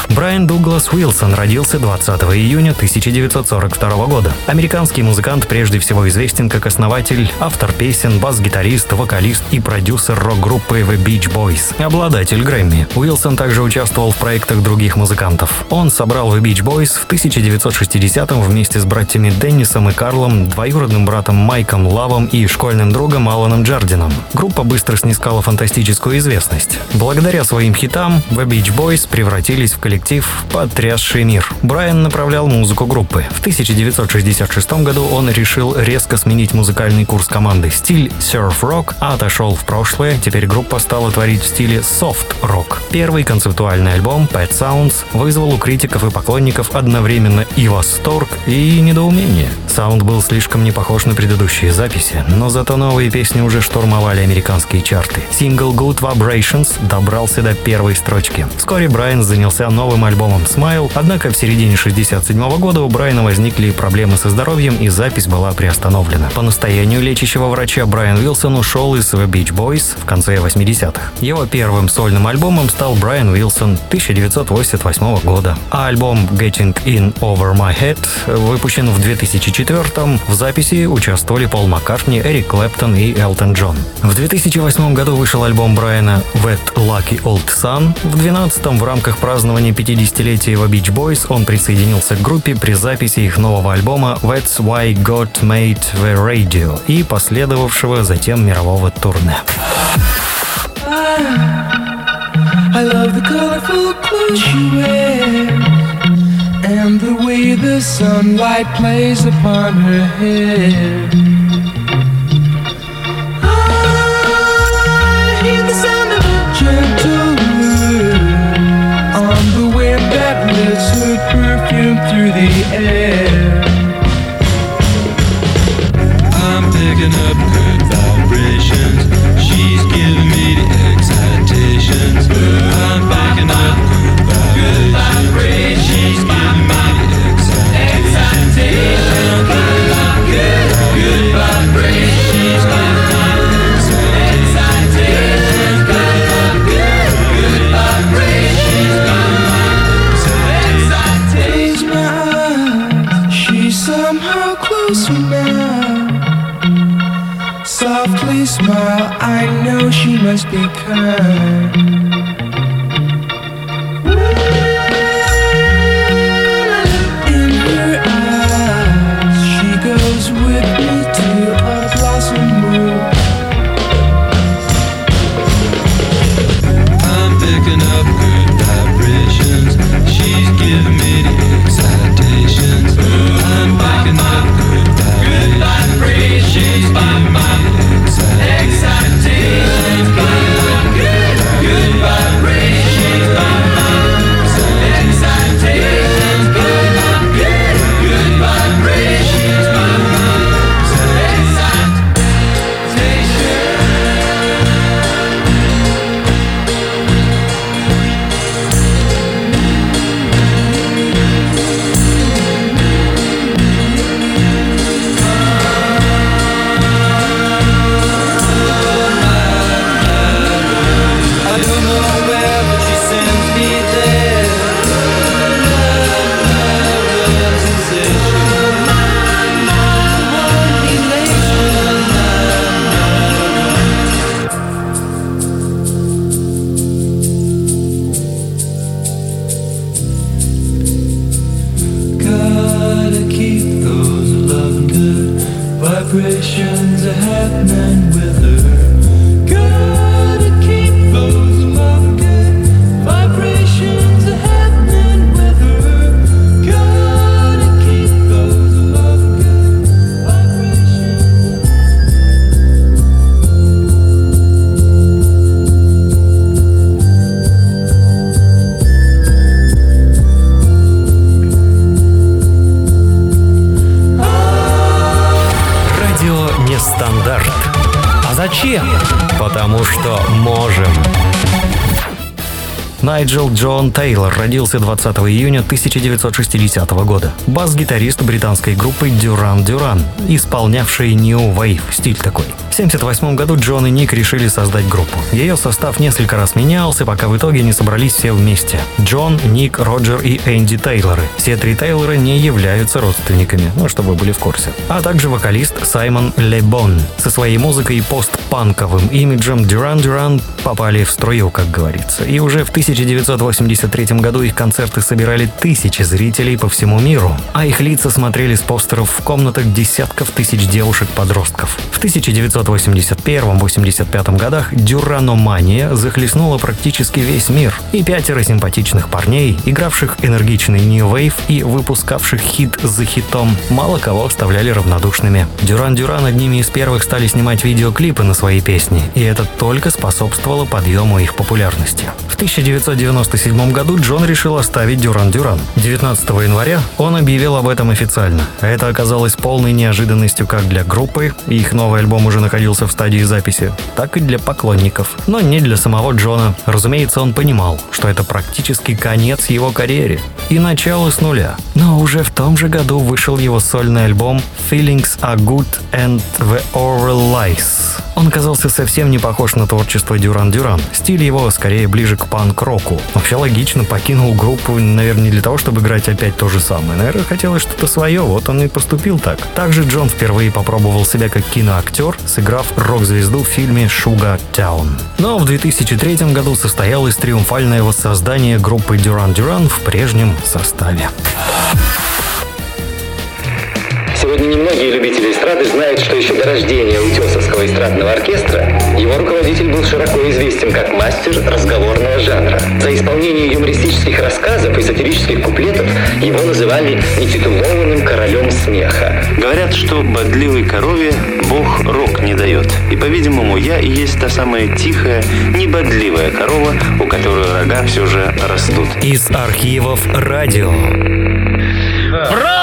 Брайан 0.09 0.47
Дуглас 0.47 0.91
Уилсон 0.91 1.35
родился 1.35 1.77
20 1.77 2.09
июня 2.35 2.71
1942 2.71 4.05
года. 4.07 4.33
Американский 4.47 5.03
музыкант 5.03 5.47
прежде 5.47 5.77
всего 5.77 6.09
известен 6.09 6.49
как 6.49 6.65
основатель, 6.65 7.31
автор 7.39 7.71
песен, 7.71 8.19
бас-гитарист, 8.19 8.91
вокалист 8.93 9.43
и 9.51 9.59
продюсер 9.59 10.17
рок-группы 10.17 10.79
The 10.79 10.97
Beach 10.97 11.31
Boys, 11.31 11.81
обладатель 11.81 12.41
Грэмми. 12.41 12.87
Уилсон 12.95 13.37
также 13.37 13.61
участвовал 13.61 14.11
в 14.11 14.17
проектах 14.17 14.63
других 14.63 14.95
музыкантов. 14.95 15.65
Он 15.69 15.91
собрал 15.91 16.35
The 16.35 16.41
Beach 16.41 16.63
Boys 16.63 16.99
в 16.99 17.07
1960-м 17.07 18.41
вместе 18.41 18.79
с 18.79 18.85
братьями 18.85 19.29
Деннисом 19.29 19.89
и 19.89 19.93
Карлом, 19.93 20.49
двоюродным 20.49 21.05
братом 21.05 21.35
Майком 21.35 21.87
Лавом 21.87 22.25
и 22.25 22.47
школьным 22.47 22.91
другом 22.91 23.29
Аланом 23.29 23.61
Джардином. 23.61 24.11
Группа 24.33 24.63
быстро 24.63 24.97
снискала 24.97 25.43
фантастическую 25.43 26.17
известность. 26.17 26.79
Благодаря 26.95 27.43
своим 27.43 27.75
хитам 27.75 28.23
The 28.31 28.45
Beach 28.45 28.75
Boys 28.75 29.07
превратились 29.07 29.73
в 29.73 29.79
коллектив, 29.79 29.98
потрясший 30.51 31.23
мир. 31.23 31.47
Брайан 31.61 32.03
направлял 32.03 32.47
музыку 32.47 32.85
группы. 32.85 33.25
В 33.31 33.39
1966 33.39 34.71
году 34.83 35.05
он 35.05 35.29
решил 35.29 35.75
резко 35.77 36.17
сменить 36.17 36.53
музыкальный 36.53 37.05
курс 37.05 37.27
команды. 37.27 37.71
Стиль 37.71 38.11
серф-рок 38.19 38.95
отошел 38.99 39.55
в 39.55 39.65
прошлое, 39.65 40.17
теперь 40.17 40.45
группа 40.45 40.79
стала 40.79 41.11
творить 41.11 41.41
в 41.41 41.47
стиле 41.47 41.81
софт-рок. 41.81 42.81
Первый 42.91 43.23
концептуальный 43.23 43.93
альбом 43.93 44.27
Pet 44.31 44.51
Sounds 44.51 45.05
вызвал 45.13 45.53
у 45.53 45.57
критиков 45.57 46.03
и 46.03 46.11
поклонников 46.11 46.75
одновременно 46.75 47.45
и 47.55 47.67
восторг, 47.67 48.29
и 48.45 48.79
недоумение. 48.81 49.49
Саунд 49.67 50.03
был 50.03 50.21
слишком 50.21 50.63
не 50.63 50.71
похож 50.71 51.05
на 51.05 51.15
предыдущие 51.15 51.71
записи, 51.71 52.23
но 52.27 52.49
зато 52.49 52.77
новые 52.77 53.09
песни 53.09 53.41
уже 53.41 53.61
штурмовали 53.61 54.21
американские 54.21 54.81
чарты. 54.81 55.21
Сингл 55.31 55.73
Good 55.73 55.99
Vibrations 55.99 56.69
добрался 56.87 57.41
до 57.41 57.53
первой 57.53 57.95
строчки. 57.95 58.45
Вскоре 58.57 58.87
Брайан 58.89 59.23
занялся 59.23 59.69
новым 59.69 59.88
альбомом 59.97 60.43
Smile, 60.43 60.91
однако 60.95 61.29
в 61.29 61.35
середине 61.35 61.75
67 61.75 62.57
года 62.57 62.81
у 62.81 62.89
Брайана 62.89 63.23
возникли 63.23 63.71
проблемы 63.71 64.17
со 64.17 64.29
здоровьем 64.29 64.75
и 64.77 64.89
запись 64.89 65.27
была 65.27 65.51
приостановлена. 65.51 66.29
По 66.35 66.41
настоянию 66.41 67.01
лечащего 67.01 67.47
врача 67.47 67.85
Брайан 67.85 68.17
Уилсон 68.17 68.55
ушел 68.55 68.95
из 68.95 69.13
The 69.13 69.27
Beach 69.27 69.53
Boys 69.53 69.97
в 69.99 70.05
конце 70.05 70.35
80-х. 70.37 71.11
Его 71.21 71.45
первым 71.45 71.89
сольным 71.89 72.27
альбомом 72.27 72.69
стал 72.69 72.95
Брайан 72.95 73.29
Уилсон 73.29 73.73
1988 73.87 75.19
года, 75.23 75.57
а 75.71 75.87
альбом 75.87 76.27
Getting 76.31 76.75
In 76.85 77.13
Over 77.19 77.55
My 77.55 77.75
Head 77.77 77.99
выпущен 78.37 78.89
в 78.89 79.01
2004 79.01 80.19
в 80.27 80.33
записи 80.33 80.85
участвовали 80.85 81.45
Пол 81.45 81.67
Маккартни, 81.67 82.19
Эрик 82.19 82.47
Клэптон 82.47 82.95
и 82.95 83.17
Элтон 83.19 83.53
Джон. 83.53 83.75
В 84.01 84.13
2008 84.15 84.93
году 84.93 85.15
вышел 85.15 85.43
альбом 85.43 85.75
Брайана 85.75 86.23
Wet 86.35 86.59
Lucky 86.75 87.21
Old 87.23 87.47
Sun. 87.47 87.93
В 88.03 88.15
2012 88.15 88.79
в 88.79 88.83
рамках 88.83 89.17
празднования 89.17 89.73
50-летия 89.79 90.51
его 90.51 90.65
Beach 90.65 90.91
Boys 90.93 91.25
он 91.29 91.45
присоединился 91.45 92.15
к 92.15 92.21
группе 92.21 92.53
при 92.53 92.73
записи 92.73 93.21
их 93.21 93.37
нового 93.37 93.73
альбома 93.73 94.17
That's 94.21 94.59
Why 94.59 94.93
God 94.93 95.31
Made 95.41 95.81
the 96.01 96.15
Radio 96.15 96.79
и 96.87 97.03
последовавшего 97.03 98.03
затем 98.03 98.45
мирового 98.45 98.91
турне. 98.91 99.37
I 102.75 102.83
love 102.83 103.15
the 103.15 103.21
colorful 103.21 103.93
clothes 104.03 104.39
she 104.39 104.69
wears 104.75 105.49
and 106.65 106.99
the 106.99 107.15
way 107.25 107.55
the 107.55 107.79
sunlight 107.79 108.67
plays 108.75 109.25
upon 109.25 109.73
her 109.73 110.05
hair. 110.19 111.28
mulher 122.89 123.38
just 160.39 160.51
because 160.51 161.78
родился 284.39 284.79
20 284.79 285.17
июня 285.17 285.59
1960 285.59 286.89
года. 287.03 287.33
Бас-гитарист 287.45 288.21
британской 288.21 288.73
группы 288.73 289.09
Duran 289.09 289.65
Duran, 289.65 290.01
исполнявший 290.27 291.13
New 291.13 291.39
Wave, 291.53 291.81
стиль 291.91 292.15
такой. 292.15 292.45
В 292.45 292.79
1978 292.79 293.35
году 293.35 293.57
Джон 293.57 293.87
и 293.87 293.89
Ник 293.89 294.13
решили 294.13 294.47
создать 294.47 294.87
группу. 294.87 295.17
Ее 295.33 295.57
состав 295.57 295.99
несколько 295.99 296.37
раз 296.37 296.55
менялся, 296.55 297.05
пока 297.05 297.27
в 297.27 297.35
итоге 297.35 297.61
не 297.61 297.73
собрались 297.73 298.13
все 298.13 298.31
вместе. 298.31 298.79
Джон, 299.01 299.37
Ник, 299.43 299.77
Роджер 299.79 300.21
и 300.21 300.39
Энди 300.45 300.77
Тейлоры. 300.77 301.23
Все 301.35 301.57
три 301.57 301.75
Тейлора 301.75 302.13
не 302.13 302.39
являются 302.39 303.01
родственниками, 303.01 303.69
ну, 303.75 303.89
чтобы 303.89 304.11
вы 304.11 304.15
были 304.15 304.31
в 304.31 304.37
курсе. 304.37 304.69
А 304.87 305.01
также 305.01 305.27
вокалист 305.27 305.85
Саймон 305.85 306.33
Лебон. 306.37 307.01
Со 307.17 307.29
своей 307.29 307.57
музыкой 307.57 307.97
и 307.97 308.01
постпанковым 308.01 309.07
имиджем 309.07 309.59
Duran 309.59 310.01
Duran 310.01 310.41
попали 310.63 311.03
в 311.03 311.11
струю, 311.11 311.49
как 311.49 311.69
говорится. 311.71 312.23
И 312.23 312.39
уже 312.39 312.63
в 312.63 312.69
1983 312.69 314.05
году 314.19 314.41
их 314.41 314.55
концерты 314.55 315.01
собирали 315.01 315.51
тысячи 315.59 316.03
зрителей 316.03 316.57
по 316.57 316.69
всему 316.69 316.97
миру, 316.99 317.35
а 317.53 317.65
их 317.65 317.81
лица 317.81 318.09
смотрели 318.09 318.55
с 318.55 318.61
постеров 318.61 319.09
в 319.09 319.21
комнатах 319.23 319.73
десятков 319.73 320.31
тысяч 320.31 320.67
девушек-подростков. 320.67 321.77
В 321.91 322.01
1981-85 322.03 324.37
годах 324.37 324.73
дюраномания 324.73 325.93
захлестнула 325.95 326.57
практически 326.57 327.19
весь 327.19 327.49
мир, 327.49 327.73
и 327.91 328.03
пятеро 328.03 328.43
симпатичных 328.43 329.09
парней, 329.09 329.57
игравших 329.65 330.17
энергичный 330.21 330.81
New 330.81 331.07
Wave 331.07 331.33
и 331.47 331.63
выпускавших 331.63 332.39
хит 332.39 332.77
за 332.81 333.05
хитом, 333.05 333.55
мало 333.69 333.99
кого 333.99 334.25
оставляли 334.25 334.69
равнодушными. 334.69 335.47
Дюран 335.61 335.95
Дюран 335.95 336.25
одними 336.25 336.57
из 336.57 336.69
первых 336.69 337.03
стали 337.03 337.27
снимать 337.27 337.63
видеоклипы 337.63 338.23
на 338.23 338.33
свои 338.33 338.59
песни, 338.61 339.01
и 339.15 339.21
это 339.21 339.45
только 339.45 339.91
способствовало 339.91 340.58
подъему 340.65 341.19
их 341.19 341.35
популярности. 341.35 342.05
В 342.27 342.35
1997 342.35 343.71
году 343.71 343.99
Джон 343.99 344.25
решил 344.25 344.57
оставить 344.57 345.01
Дюран 345.01 345.31
Дюран. 345.31 345.59
19 345.75 346.29
января 346.29 346.81
он 346.97 347.15
объявил 347.15 347.55
об 347.55 347.67
этом 347.67 347.89
официально. 347.89 348.43
Это 348.61 348.87
оказалось 348.87 349.35
полной 349.35 349.73
неожиданностью 349.73 350.47
как 350.47 350.67
для 350.67 350.83
группы, 350.83 351.33
их 351.47 351.73
новый 351.73 351.99
альбом 351.99 352.25
уже 352.25 352.39
находился 352.39 352.87
в 352.87 352.91
стадии 352.91 353.23
записи, 353.23 353.73
так 353.95 354.17
и 354.17 354.19
для 354.19 354.39
поклонников. 354.39 355.17
Но 355.27 355.41
не 355.41 355.59
для 355.59 355.77
самого 355.77 356.13
Джона. 356.13 356.55
Разумеется, 356.65 357.21
он 357.21 357.33
понимал, 357.33 357.79
что 357.91 358.07
это 358.07 358.23
практически 358.23 358.95
конец 358.95 359.47
его 359.47 359.71
карьере 359.71 360.21
и 360.49 360.59
начало 360.59 361.11
с 361.11 361.21
нуля. 361.21 361.57
Но 361.75 361.99
уже 361.99 362.23
в 362.23 362.31
том 362.31 362.57
же 362.57 362.67
году 362.67 362.99
вышел 362.99 363.37
его 363.37 363.59
сольный 363.59 364.05
альбом 364.05 364.41
Feelings 364.69 365.19
Are 365.21 365.37
Good 365.37 365.67
and 365.91 366.21
The 366.39 366.61
Oral 366.73 367.33
Lies. 367.33 368.01
Он 368.15 368.27
оказался 368.27 368.69
совсем 368.69 369.11
не 369.11 369.17
похож 369.17 369.55
на 369.55 369.65
творчество 369.65 370.17
Дюран 370.17 370.38
Дюран. 370.47 370.81
Стиль 370.93 371.21
его 371.21 371.49
скорее 371.51 371.87
ближе 371.87 372.15
к 372.15 372.27
панк-року. 372.27 372.99
Вообще 373.13 373.35
логично, 373.35 373.83
покинул 373.83 374.33
группу, 374.33 374.79
наверное, 374.79 375.25
не 375.25 375.31
для 375.31 375.41
того, 375.41 375.57
чтобы 375.57 375.81
играть 375.81 376.07
опять 376.07 376.37
то 376.37 376.47
же 376.47 376.61
самое. 376.61 376.97
Наверное, 376.97 377.25
хотелось 377.25 377.61
что-то 377.61 377.85
свое, 377.87 378.21
вот 378.21 378.47
он 378.47 378.61
и 378.61 378.67
поступил 378.67 379.19
так. 379.19 379.39
Также 379.55 379.83
Джон 379.83 380.09
впервые 380.09 380.51
попробовал 380.51 381.05
себя 381.05 381.27
как 381.27 381.43
киноактер, 381.43 382.15
сыграв 382.25 382.65
рок-звезду 382.77 383.43
в 383.43 383.47
фильме 383.47 383.89
«Шуга 383.89 384.39
Таун». 384.53 384.97
Но 385.17 385.37
в 385.37 385.45
2003 385.45 386.31
году 386.31 386.55
состоялось 386.55 387.17
триумфальное 387.17 387.83
воссоздание 387.83 388.57
группы 388.57 388.97
Дюран 388.97 389.33
Дюран 389.33 389.67
в 389.67 389.81
прежнем 389.81 390.35
составе. 390.45 391.09
Сегодня 394.29 394.57
немногие 394.57 394.91
любители 394.91 395.31
эстрады 395.31 395.65
знают, 395.65 395.99
что 395.99 396.15
еще 396.15 396.35
до 396.35 396.43
рождения 396.43 396.99
Утесовского 396.99 397.65
эстрадного 397.65 398.11
оркестра 398.11 398.79
его 398.95 399.17
руководитель 399.17 399.71
был 399.71 399.83
широко 399.83 400.19
известен 400.29 400.71
как 400.71 400.93
мастер 400.93 401.43
разговорного 401.51 402.19
жанра. 402.19 402.59
За 402.79 402.93
исполнение 402.93 403.47
юмористических 403.47 404.19
рассказов 404.19 404.77
и 404.77 404.83
сатирических 404.83 405.41
куплетов 405.41 405.87
его 406.21 406.43
называли 406.43 407.01
нетитулованным 407.19 408.05
королем 408.05 408.51
смеха. 408.51 409.25
Говорят, 409.35 409.73
что 409.73 410.03
бодливой 410.03 410.63
корове 410.63 411.11
Бог 411.49 411.83
рог 411.85 412.21
не 412.21 412.35
дает. 412.35 412.71
И, 412.91 412.95
по-видимому, 412.95 413.57
я 413.57 413.79
и 413.79 413.89
есть 413.89 414.19
та 414.21 414.29
самая 414.29 414.67
тихая, 414.75 415.23
небодливая 415.55 416.29
корова, 416.29 416.75
у 416.99 417.07
которой 417.07 417.51
рога 417.51 417.83
все 417.87 418.05
же 418.05 418.31
растут. 418.47 418.89
Из 419.01 419.27
архивов 419.31 420.05
радио. 420.13 420.71
Правой 422.11 422.58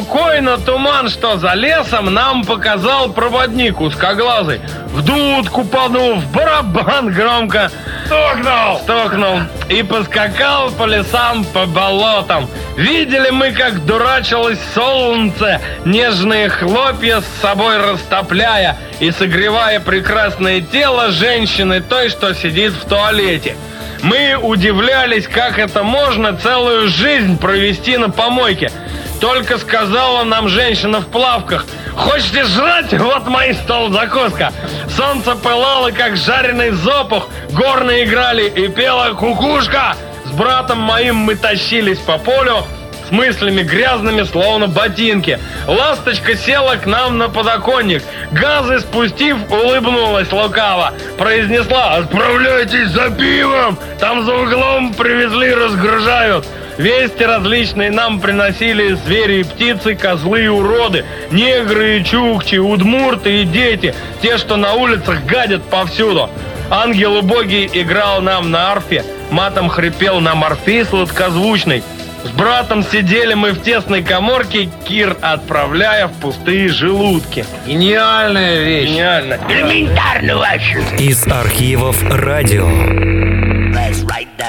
рукой 0.00 0.40
на 0.40 0.56
туман, 0.56 1.10
что 1.10 1.36
за 1.36 1.54
лесом, 1.54 2.12
нам 2.12 2.44
показал 2.44 3.12
проводник 3.12 3.80
узкоглазый. 3.80 4.60
В 4.92 5.02
дудку 5.02 5.64
подул, 5.64 6.14
в 6.14 6.32
барабан 6.32 7.12
громко 7.12 7.70
стукнул, 8.06 8.78
стукнул 8.82 9.40
и 9.68 9.82
поскакал 9.82 10.70
по 10.70 10.84
лесам, 10.84 11.44
по 11.44 11.66
болотам. 11.66 12.48
Видели 12.76 13.30
мы, 13.30 13.52
как 13.52 13.84
дурачилось 13.84 14.58
солнце, 14.74 15.60
нежные 15.84 16.48
хлопья 16.48 17.20
с 17.20 17.40
собой 17.42 17.76
растопляя 17.78 18.78
и 19.00 19.10
согревая 19.10 19.80
прекрасное 19.80 20.62
тело 20.62 21.10
женщины 21.10 21.82
той, 21.82 22.08
что 22.08 22.34
сидит 22.34 22.72
в 22.72 22.88
туалете. 22.88 23.54
Мы 24.02 24.34
удивлялись, 24.34 25.28
как 25.28 25.58
это 25.58 25.82
можно 25.82 26.34
целую 26.34 26.88
жизнь 26.88 27.38
провести 27.38 27.98
на 27.98 28.08
помойке. 28.08 28.72
Только 29.20 29.58
сказала 29.58 30.24
нам 30.24 30.48
женщина 30.48 31.00
в 31.00 31.06
плавках, 31.06 31.66
хочете 31.94 32.44
жрать? 32.44 32.92
Вот 32.94 33.26
мои 33.28 33.52
стол 33.52 33.90
закуска. 33.90 34.50
Солнце 34.96 35.36
пылало, 35.36 35.90
как 35.90 36.16
жареный 36.16 36.70
зопух, 36.70 37.28
горны 37.50 38.04
играли 38.04 38.48
и 38.48 38.68
пела 38.68 39.12
кукушка. 39.12 39.94
С 40.24 40.30
братом 40.30 40.78
моим 40.78 41.16
мы 41.16 41.34
тащились 41.34 41.98
по 41.98 42.16
полю, 42.16 42.64
с 43.08 43.10
мыслями 43.10 43.62
грязными, 43.62 44.22
словно 44.22 44.68
ботинки. 44.68 45.38
Ласточка 45.66 46.34
села 46.34 46.76
к 46.76 46.86
нам 46.86 47.18
на 47.18 47.28
подоконник. 47.28 48.02
Газы 48.32 48.80
спустив, 48.80 49.36
улыбнулась 49.50 50.32
лукаво. 50.32 50.94
Произнесла, 51.18 51.96
отправляйтесь 51.96 52.88
за 52.88 53.10
пивом. 53.10 53.78
Там 53.98 54.24
за 54.24 54.34
углом 54.34 54.94
привезли, 54.94 55.52
разгружают. 55.52 56.46
Вести 56.80 57.24
различные 57.24 57.90
нам 57.90 58.20
приносили 58.20 58.94
звери 58.94 59.40
и 59.40 59.42
птицы, 59.42 59.94
козлы 59.94 60.44
и 60.44 60.48
уроды, 60.48 61.04
негры 61.30 61.98
и 61.98 62.04
чукчи, 62.04 62.56
удмурты 62.56 63.42
и 63.42 63.44
дети, 63.44 63.94
те, 64.22 64.38
что 64.38 64.56
на 64.56 64.72
улицах 64.72 65.22
гадят 65.26 65.62
повсюду. 65.64 66.30
Ангел 66.70 67.16
убогий 67.18 67.68
играл 67.70 68.22
нам 68.22 68.50
на 68.50 68.72
арфе, 68.72 69.04
матом 69.30 69.68
хрипел 69.68 70.20
на 70.20 70.34
морфей 70.34 70.86
сладкозвучный. 70.86 71.82
С 72.24 72.30
братом 72.30 72.82
сидели 72.82 73.34
мы 73.34 73.50
в 73.52 73.60
тесной 73.60 74.02
коморке, 74.02 74.70
Кир 74.88 75.18
отправляя 75.20 76.06
в 76.08 76.12
пустые 76.14 76.70
желудки. 76.70 77.44
Гениальная 77.66 78.64
вещь. 78.64 78.88
Гениально. 78.88 79.38
Элементарно 79.50 80.38
вообще. 80.38 80.82
Из 80.98 81.26
архивов 81.26 82.02
радио. 82.10 83.49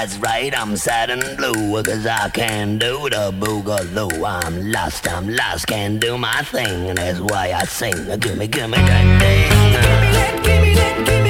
That's 0.02 0.18
right, 0.18 0.52
I'm 0.52 0.76
sad 0.76 1.10
and 1.10 1.36
blue 1.36 1.80
Cause 1.80 2.04
I 2.06 2.28
can't 2.30 2.80
do 2.80 3.08
the 3.08 3.30
boogaloo 3.38 4.28
I'm 4.28 4.72
lost, 4.72 5.06
I'm 5.08 5.28
lost, 5.28 5.68
can't 5.68 6.00
do 6.00 6.18
my 6.18 6.42
thing 6.42 6.88
And 6.88 6.98
that's 6.98 7.20
why 7.20 7.52
I 7.52 7.62
sing 7.66 7.94
Gimme, 8.18 8.48
gimme 8.48 8.78
that 8.78 9.20
thing 9.22 9.52
I 9.76 11.21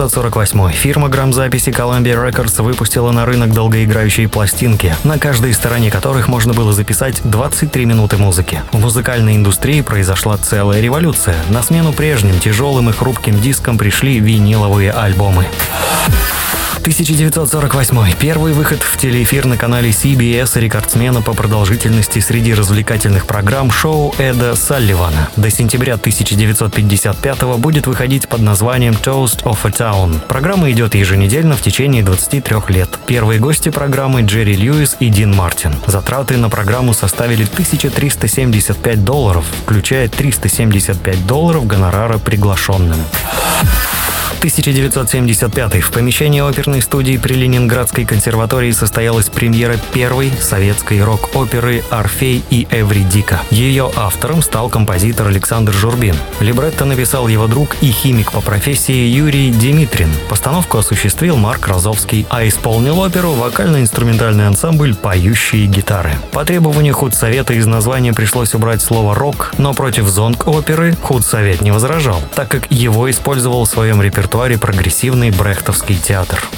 1948. 0.00 0.70
Фирма 0.70 1.08
грамзаписи 1.08 1.68
Columbia 1.70 2.14
Records 2.14 2.62
выпустила 2.62 3.10
на 3.10 3.26
рынок 3.26 3.52
долгоиграющие 3.52 4.28
пластинки, 4.28 4.94
на 5.04 5.18
каждой 5.18 5.52
стороне 5.52 5.90
которых 5.90 6.26
можно 6.26 6.54
было 6.54 6.72
записать 6.72 7.20
23 7.24 7.84
минуты 7.84 8.16
музыки. 8.16 8.62
В 8.72 8.80
музыкальной 8.80 9.36
индустрии 9.36 9.82
произошла 9.82 10.38
целая 10.38 10.80
революция. 10.80 11.36
На 11.50 11.62
смену 11.62 11.92
прежним 11.92 12.38
тяжелым 12.40 12.88
и 12.88 12.92
хрупким 12.92 13.38
дискам 13.40 13.76
пришли 13.76 14.20
виниловые 14.20 14.90
альбомы. 14.90 15.44
1948. 16.80 18.14
Первый 18.18 18.54
выход 18.54 18.82
в 18.82 18.96
телеэфир 18.96 19.44
на 19.44 19.58
канале 19.58 19.90
CBS 19.90 20.58
рекордсмена 20.58 21.20
по 21.20 21.34
продолжительности 21.34 22.20
среди 22.20 22.54
развлекательных 22.54 23.26
программ 23.26 23.70
шоу 23.70 24.14
Эда 24.18 24.56
Салливана. 24.56 25.28
До 25.36 25.50
сентября 25.50 25.94
1955 25.94 27.42
будет 27.58 27.86
выходить 27.86 28.28
под 28.28 28.40
названием 28.40 28.94
Toast 28.94 29.42
of 29.42 29.58
a 29.64 29.70
Town. 29.70 30.18
Программа 30.26 30.70
идет 30.70 30.94
еженедельно 30.94 31.54
в 31.54 31.60
течение 31.60 32.02
23 32.02 32.56
лет. 32.68 32.98
Первые 33.06 33.40
гости 33.40 33.68
программы 33.68 34.22
Джерри 34.22 34.54
Льюис 34.54 34.96
и 35.00 35.10
Дин 35.10 35.36
Мартин. 35.36 35.74
Затраты 35.86 36.38
на 36.38 36.48
программу 36.48 36.94
составили 36.94 37.44
1375 37.44 39.04
долларов, 39.04 39.44
включая 39.64 40.08
375 40.08 41.26
долларов 41.26 41.66
гонорара 41.66 42.16
приглашенным. 42.16 43.00
1975 44.40 45.82
в 45.82 45.90
помещении 45.90 46.40
оперной 46.40 46.69
студии 46.78 47.16
при 47.16 47.34
Ленинградской 47.34 48.04
консерватории 48.04 48.70
состоялась 48.70 49.28
премьера 49.28 49.76
первой 49.92 50.30
советской 50.40 51.02
рок-оперы 51.02 51.82
«Орфей 51.90 52.44
и 52.50 52.68
Эвридика». 52.70 53.40
Ее 53.50 53.90
автором 53.96 54.42
стал 54.42 54.68
композитор 54.68 55.26
Александр 55.26 55.72
Журбин. 55.72 56.14
Либретто 56.38 56.84
написал 56.84 57.26
его 57.26 57.48
друг 57.48 57.76
и 57.80 57.90
химик 57.90 58.30
по 58.30 58.40
профессии 58.40 59.08
Юрий 59.08 59.50
Димитрин. 59.50 60.10
Постановку 60.28 60.78
осуществил 60.78 61.36
Марк 61.36 61.66
Розовский, 61.66 62.24
а 62.30 62.46
исполнил 62.46 63.00
оперу 63.00 63.32
вокально-инструментальный 63.32 64.46
ансамбль 64.46 64.94
«Поющие 64.94 65.66
гитары». 65.66 66.12
По 66.30 66.44
требованию 66.44 66.94
худсовета 66.94 67.54
из 67.54 67.66
названия 67.66 68.12
пришлось 68.12 68.54
убрать 68.54 68.80
слово 68.80 69.16
«рок», 69.16 69.52
но 69.58 69.74
против 69.74 70.06
зонг-оперы 70.06 70.94
худсовет 71.02 71.62
не 71.62 71.72
возражал, 71.72 72.22
так 72.34 72.48
как 72.48 72.70
его 72.70 73.10
использовал 73.10 73.64
в 73.64 73.68
своем 73.68 74.00
репертуаре 74.00 74.58
прогрессивный 74.58 75.30
брехтовский 75.30 75.96
театр. 75.96 76.38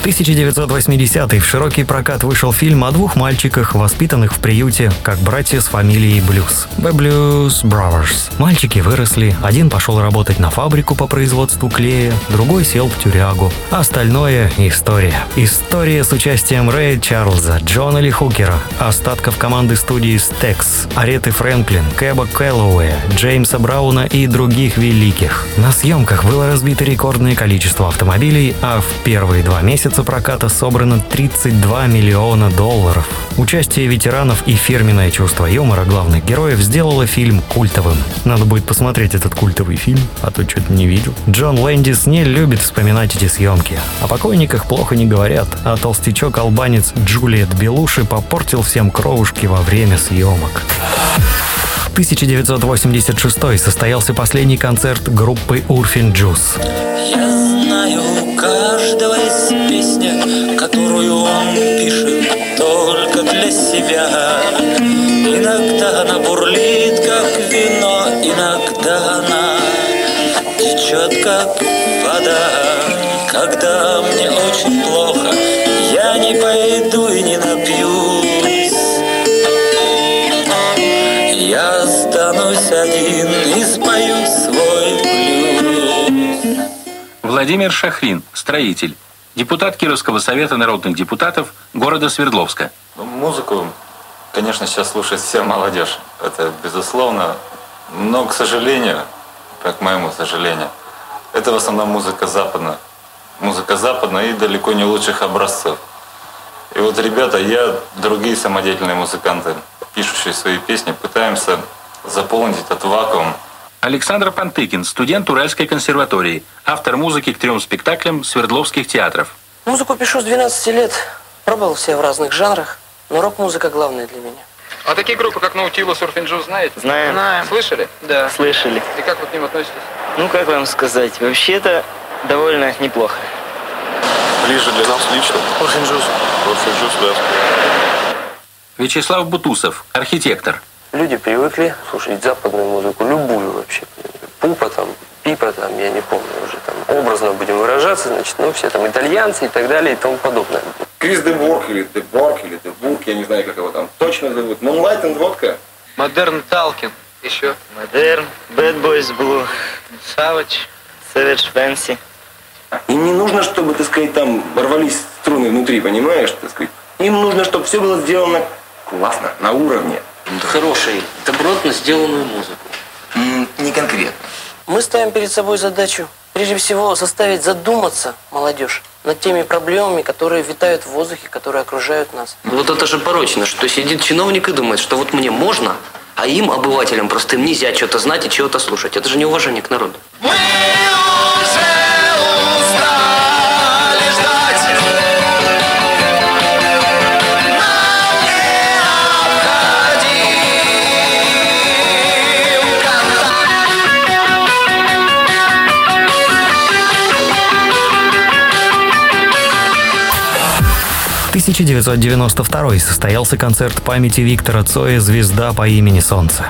1980 0.00 1.32
в 1.34 1.44
широкий 1.44 1.84
прокат 1.84 2.22
вышел 2.22 2.52
фильм 2.52 2.84
о 2.84 2.92
двух 2.92 3.16
мальчиках, 3.16 3.74
воспитанных 3.74 4.32
в 4.32 4.38
приюте, 4.38 4.92
как 5.02 5.18
братья 5.18 5.60
с 5.60 5.66
фамилией 5.66 6.20
Блюз. 6.20 6.68
The 6.78 6.92
Blues 6.92 7.64
Brothers. 7.64 8.32
Мальчики 8.38 8.78
выросли, 8.78 9.36
один 9.42 9.68
пошел 9.68 10.00
работать 10.00 10.38
на 10.38 10.50
фабрику 10.50 10.94
по 10.94 11.08
производству 11.08 11.68
клея, 11.68 12.12
другой 12.28 12.64
сел 12.64 12.88
в 12.88 12.96
тюрягу. 13.02 13.52
Остальное– 13.70 14.50
история. 14.58 15.24
История 15.34 16.04
с 16.04 16.12
участием 16.12 16.70
Рэя 16.70 17.00
Чарльза, 17.00 17.58
Джона 17.64 17.98
Ли 17.98 18.10
Хукера, 18.10 18.58
остатков 18.78 19.36
команды 19.36 19.74
студии 19.74 20.14
Stax, 20.14 20.88
Ареты 20.94 21.32
Фрэнклин, 21.32 21.84
Кэба 21.96 22.26
Кэллоуэя, 22.26 22.96
Джеймса 23.14 23.58
Брауна 23.58 24.06
и 24.06 24.26
других 24.28 24.76
великих. 24.76 25.44
На 25.56 25.72
съемках 25.72 26.24
было 26.24 26.46
разбито 26.46 26.84
рекордное 26.84 27.34
количество 27.34 27.88
автомобилей, 27.88 28.54
а 28.62 28.80
в 28.80 29.04
первые 29.04 29.42
два 29.42 29.60
месяца 29.60 29.87
проката 29.96 30.48
собрано 30.48 31.00
32 31.00 31.86
миллиона 31.86 32.50
долларов. 32.50 33.08
Участие 33.36 33.86
ветеранов 33.86 34.42
и 34.46 34.52
фирменное 34.52 35.10
чувство 35.10 35.46
юмора 35.46 35.84
главных 35.84 36.24
героев 36.24 36.58
сделало 36.60 37.06
фильм 37.06 37.40
культовым. 37.48 37.96
Надо 38.24 38.44
будет 38.44 38.64
посмотреть 38.64 39.14
этот 39.14 39.34
культовый 39.34 39.76
фильм, 39.76 40.00
а 40.22 40.30
то 40.30 40.42
что-то 40.48 40.72
не 40.72 40.86
видел. 40.86 41.14
Джон 41.28 41.58
Лэндис 41.58 42.06
не 42.06 42.24
любит 42.24 42.60
вспоминать 42.60 43.16
эти 43.16 43.28
съемки. 43.28 43.78
О 44.00 44.08
покойниках 44.08 44.66
плохо 44.66 44.96
не 44.96 45.06
говорят, 45.06 45.48
а 45.64 45.76
толстячок-албанец 45.76 46.92
Джулиет 47.04 47.52
Белуши 47.58 48.04
попортил 48.04 48.62
всем 48.62 48.90
кровушки 48.90 49.46
во 49.46 49.62
время 49.62 49.98
съемок. 49.98 50.62
1986 51.98 53.58
состоялся 53.58 54.14
последний 54.14 54.56
концерт 54.56 55.12
группы 55.12 55.64
Урфин 55.66 56.12
Джус. 56.12 56.56
Каждого 58.40 59.16
из 59.16 59.48
песни, 59.68 60.56
которую 60.56 61.22
он 61.22 61.54
пишет 61.54 62.56
только 62.56 63.22
для 63.22 63.50
себя. 63.50 64.08
Иногда 65.26 66.02
она 66.02 66.18
бурлит, 66.20 67.00
как 67.00 67.36
вино, 67.50 68.06
иногда 68.22 69.16
она 69.16 69.58
течет, 70.56 71.22
как 71.24 71.60
вода. 72.04 72.48
Когда 73.32 74.02
мне 74.02 74.30
очень 74.30 74.82
плохо, 74.82 75.34
я 75.92 76.18
не 76.18 76.34
пойду 76.40 77.08
и 77.08 77.22
не 77.22 77.36
напьюсь. 77.38 78.28
Я 81.32 81.82
останусь 81.82 82.70
один 82.70 83.28
и 83.56 83.64
спою 83.64 84.16
свой. 84.26 84.87
Владимир 87.38 87.70
Шахрин, 87.70 88.24
строитель, 88.32 88.96
депутат 89.36 89.76
Кировского 89.76 90.18
совета 90.18 90.56
народных 90.56 90.96
депутатов 90.96 91.54
города 91.72 92.08
Свердловска. 92.08 92.72
Ну, 92.96 93.04
Музыку, 93.04 93.68
конечно, 94.32 94.66
сейчас 94.66 94.90
слушает 94.90 95.20
вся 95.20 95.44
молодежь. 95.44 96.00
Это 96.20 96.52
безусловно. 96.64 97.36
Но, 97.96 98.24
к 98.26 98.32
сожалению, 98.32 99.02
к 99.62 99.80
моему 99.80 100.10
сожалению, 100.10 100.68
это 101.32 101.52
в 101.52 101.54
основном 101.54 101.90
музыка 101.90 102.26
западная. 102.26 102.76
Музыка 103.38 103.76
западная 103.76 104.30
и 104.30 104.32
далеко 104.32 104.72
не 104.72 104.82
лучших 104.82 105.22
образцов. 105.22 105.78
И 106.74 106.80
вот, 106.80 106.98
ребята, 106.98 107.38
я, 107.38 107.76
другие 107.98 108.34
самодеятельные 108.34 108.96
музыканты, 108.96 109.54
пишущие 109.94 110.34
свои 110.34 110.58
песни, 110.58 110.90
пытаемся 110.90 111.60
заполнить 112.04 112.58
этот 112.58 112.82
вакуум. 112.82 113.32
Александр 113.80 114.32
Пантыкин, 114.32 114.84
студент 114.84 115.30
Уральской 115.30 115.66
консерватории, 115.66 116.42
автор 116.64 116.96
музыки 116.96 117.32
к 117.32 117.38
трем 117.38 117.60
спектаклям 117.60 118.24
Свердловских 118.24 118.88
театров. 118.88 119.36
Музыку 119.66 119.94
пишу 119.94 120.20
с 120.20 120.24
12 120.24 120.66
лет. 120.74 120.92
Пробовал 121.44 121.74
все 121.74 121.96
в 121.96 122.00
разных 122.00 122.32
жанрах, 122.32 122.78
но 123.08 123.20
рок-музыка 123.20 123.70
главная 123.70 124.08
для 124.08 124.18
меня. 124.18 124.42
А 124.84 124.94
такие 124.96 125.16
группы, 125.16 125.38
как 125.38 125.54
Наутилус, 125.54 126.02
Урфинджу, 126.02 126.42
знаете? 126.42 126.80
Знаем. 126.80 127.12
Знаем. 127.12 127.46
Слышали? 127.46 127.88
Да. 128.02 128.28
Слышали. 128.30 128.82
И 128.98 129.02
как 129.02 129.20
вы 129.20 129.26
к 129.26 129.32
ним 129.32 129.44
относитесь? 129.44 129.74
Ну, 130.16 130.28
как 130.28 130.48
вам 130.48 130.66
сказать, 130.66 131.20
вообще-то 131.20 131.84
довольно 132.28 132.74
неплохо. 132.80 133.16
Ближе 134.46 134.72
для 134.72 134.88
нас 134.88 135.02
лично. 135.12 135.36
Урфинджус. 135.60 136.02
Урфинджус, 136.48 136.92
да. 137.00 137.14
Вячеслав 138.78 139.28
Бутусов, 139.28 139.84
архитектор. 139.92 140.62
Люди 140.92 141.16
привыкли 141.16 141.74
слушать 141.90 142.22
западную 142.22 142.66
музыку, 142.66 143.04
любую 143.04 143.52
вообще. 143.52 143.82
Пупа 144.40 144.70
там, 144.70 144.88
пипа 145.22 145.52
там, 145.52 145.78
я 145.78 145.90
не 145.90 146.00
помню 146.00 146.24
уже 146.46 146.56
там, 146.64 146.96
образно 146.96 147.32
будем 147.32 147.58
выражаться, 147.58 148.08
значит, 148.08 148.34
ну, 148.38 148.52
все 148.52 148.70
там 148.70 148.86
итальянцы 148.86 149.46
и 149.46 149.48
так 149.48 149.68
далее 149.68 149.92
и 149.92 149.96
тому 149.96 150.16
подобное. 150.16 150.62
Крис 150.98 151.22
Деборг 151.22 151.68
или 151.68 151.86
Деборг 151.94 152.44
или 152.44 152.58
Дебург, 152.64 153.00
я 153.06 153.14
не 153.14 153.24
знаю, 153.24 153.44
как 153.44 153.56
его 153.56 153.70
там 153.70 153.88
точно 153.98 154.32
зовут. 154.32 154.62
Moonlight 154.62 155.02
and 155.02 155.18
Vodka. 155.18 155.56
Modern 155.96 156.42
Talking. 156.48 156.90
Еще. 157.22 157.54
Modern, 157.76 158.24
Bad 158.56 158.80
Boys 158.80 159.14
Blue, 159.16 159.44
Savage. 160.14 160.68
Savage, 161.14 161.52
Fancy. 161.52 161.98
И 162.86 162.94
не 162.94 163.12
нужно, 163.12 163.42
чтобы, 163.42 163.74
так 163.74 163.86
сказать, 163.86 164.12
там 164.12 164.44
рвались 164.56 165.00
струны 165.20 165.48
внутри, 165.48 165.80
понимаешь, 165.80 166.30
так 166.40 166.50
сказать. 166.50 166.70
Им 166.98 167.14
нужно, 167.14 167.44
чтобы 167.44 167.64
все 167.64 167.80
было 167.80 168.00
сделано 168.00 168.42
классно, 168.84 169.32
на 169.40 169.52
уровне. 169.52 170.02
Хорошей, 170.42 171.02
добротно 171.26 171.72
сделанную 171.72 172.24
музыку. 172.24 172.56
не 173.58 173.72
конкретно. 173.72 174.12
Мы 174.66 174.82
ставим 174.82 175.10
перед 175.10 175.32
собой 175.32 175.56
задачу, 175.58 176.06
прежде 176.34 176.56
всего, 176.56 176.94
заставить 176.94 177.42
задуматься 177.42 178.14
молодежь 178.30 178.82
над 179.04 179.18
теми 179.20 179.42
проблемами, 179.42 180.02
которые 180.02 180.42
витают 180.42 180.82
в 180.82 180.88
воздухе, 180.88 181.28
которые 181.28 181.62
окружают 181.62 182.12
нас. 182.12 182.36
Вот 182.44 182.68
это 182.68 182.86
же 182.86 182.98
порочно, 182.98 183.46
что 183.46 183.68
сидит 183.68 184.02
чиновник 184.02 184.48
и 184.48 184.52
думает, 184.52 184.80
что 184.80 184.96
вот 184.96 185.14
мне 185.14 185.30
можно, 185.30 185.76
а 186.14 186.26
им, 186.26 186.50
обывателям, 186.50 187.08
простым, 187.08 187.44
нельзя 187.44 187.74
что-то 187.74 187.98
знать 187.98 188.26
и 188.26 188.30
чего-то 188.30 188.58
слушать. 188.58 188.96
Это 188.96 189.08
же 189.08 189.16
неуважение 189.16 189.62
к 189.62 189.70
народу. 189.70 189.94
В 190.20 190.26
1992 211.42 212.78
состоялся 212.78 213.36
концерт 213.36 213.80
памяти 213.82 214.22
Виктора 214.22 214.64
Цоя 214.64 215.00
«Звезда 215.00 215.52
по 215.52 215.68
имени 215.68 216.00
Солнце». 216.00 216.48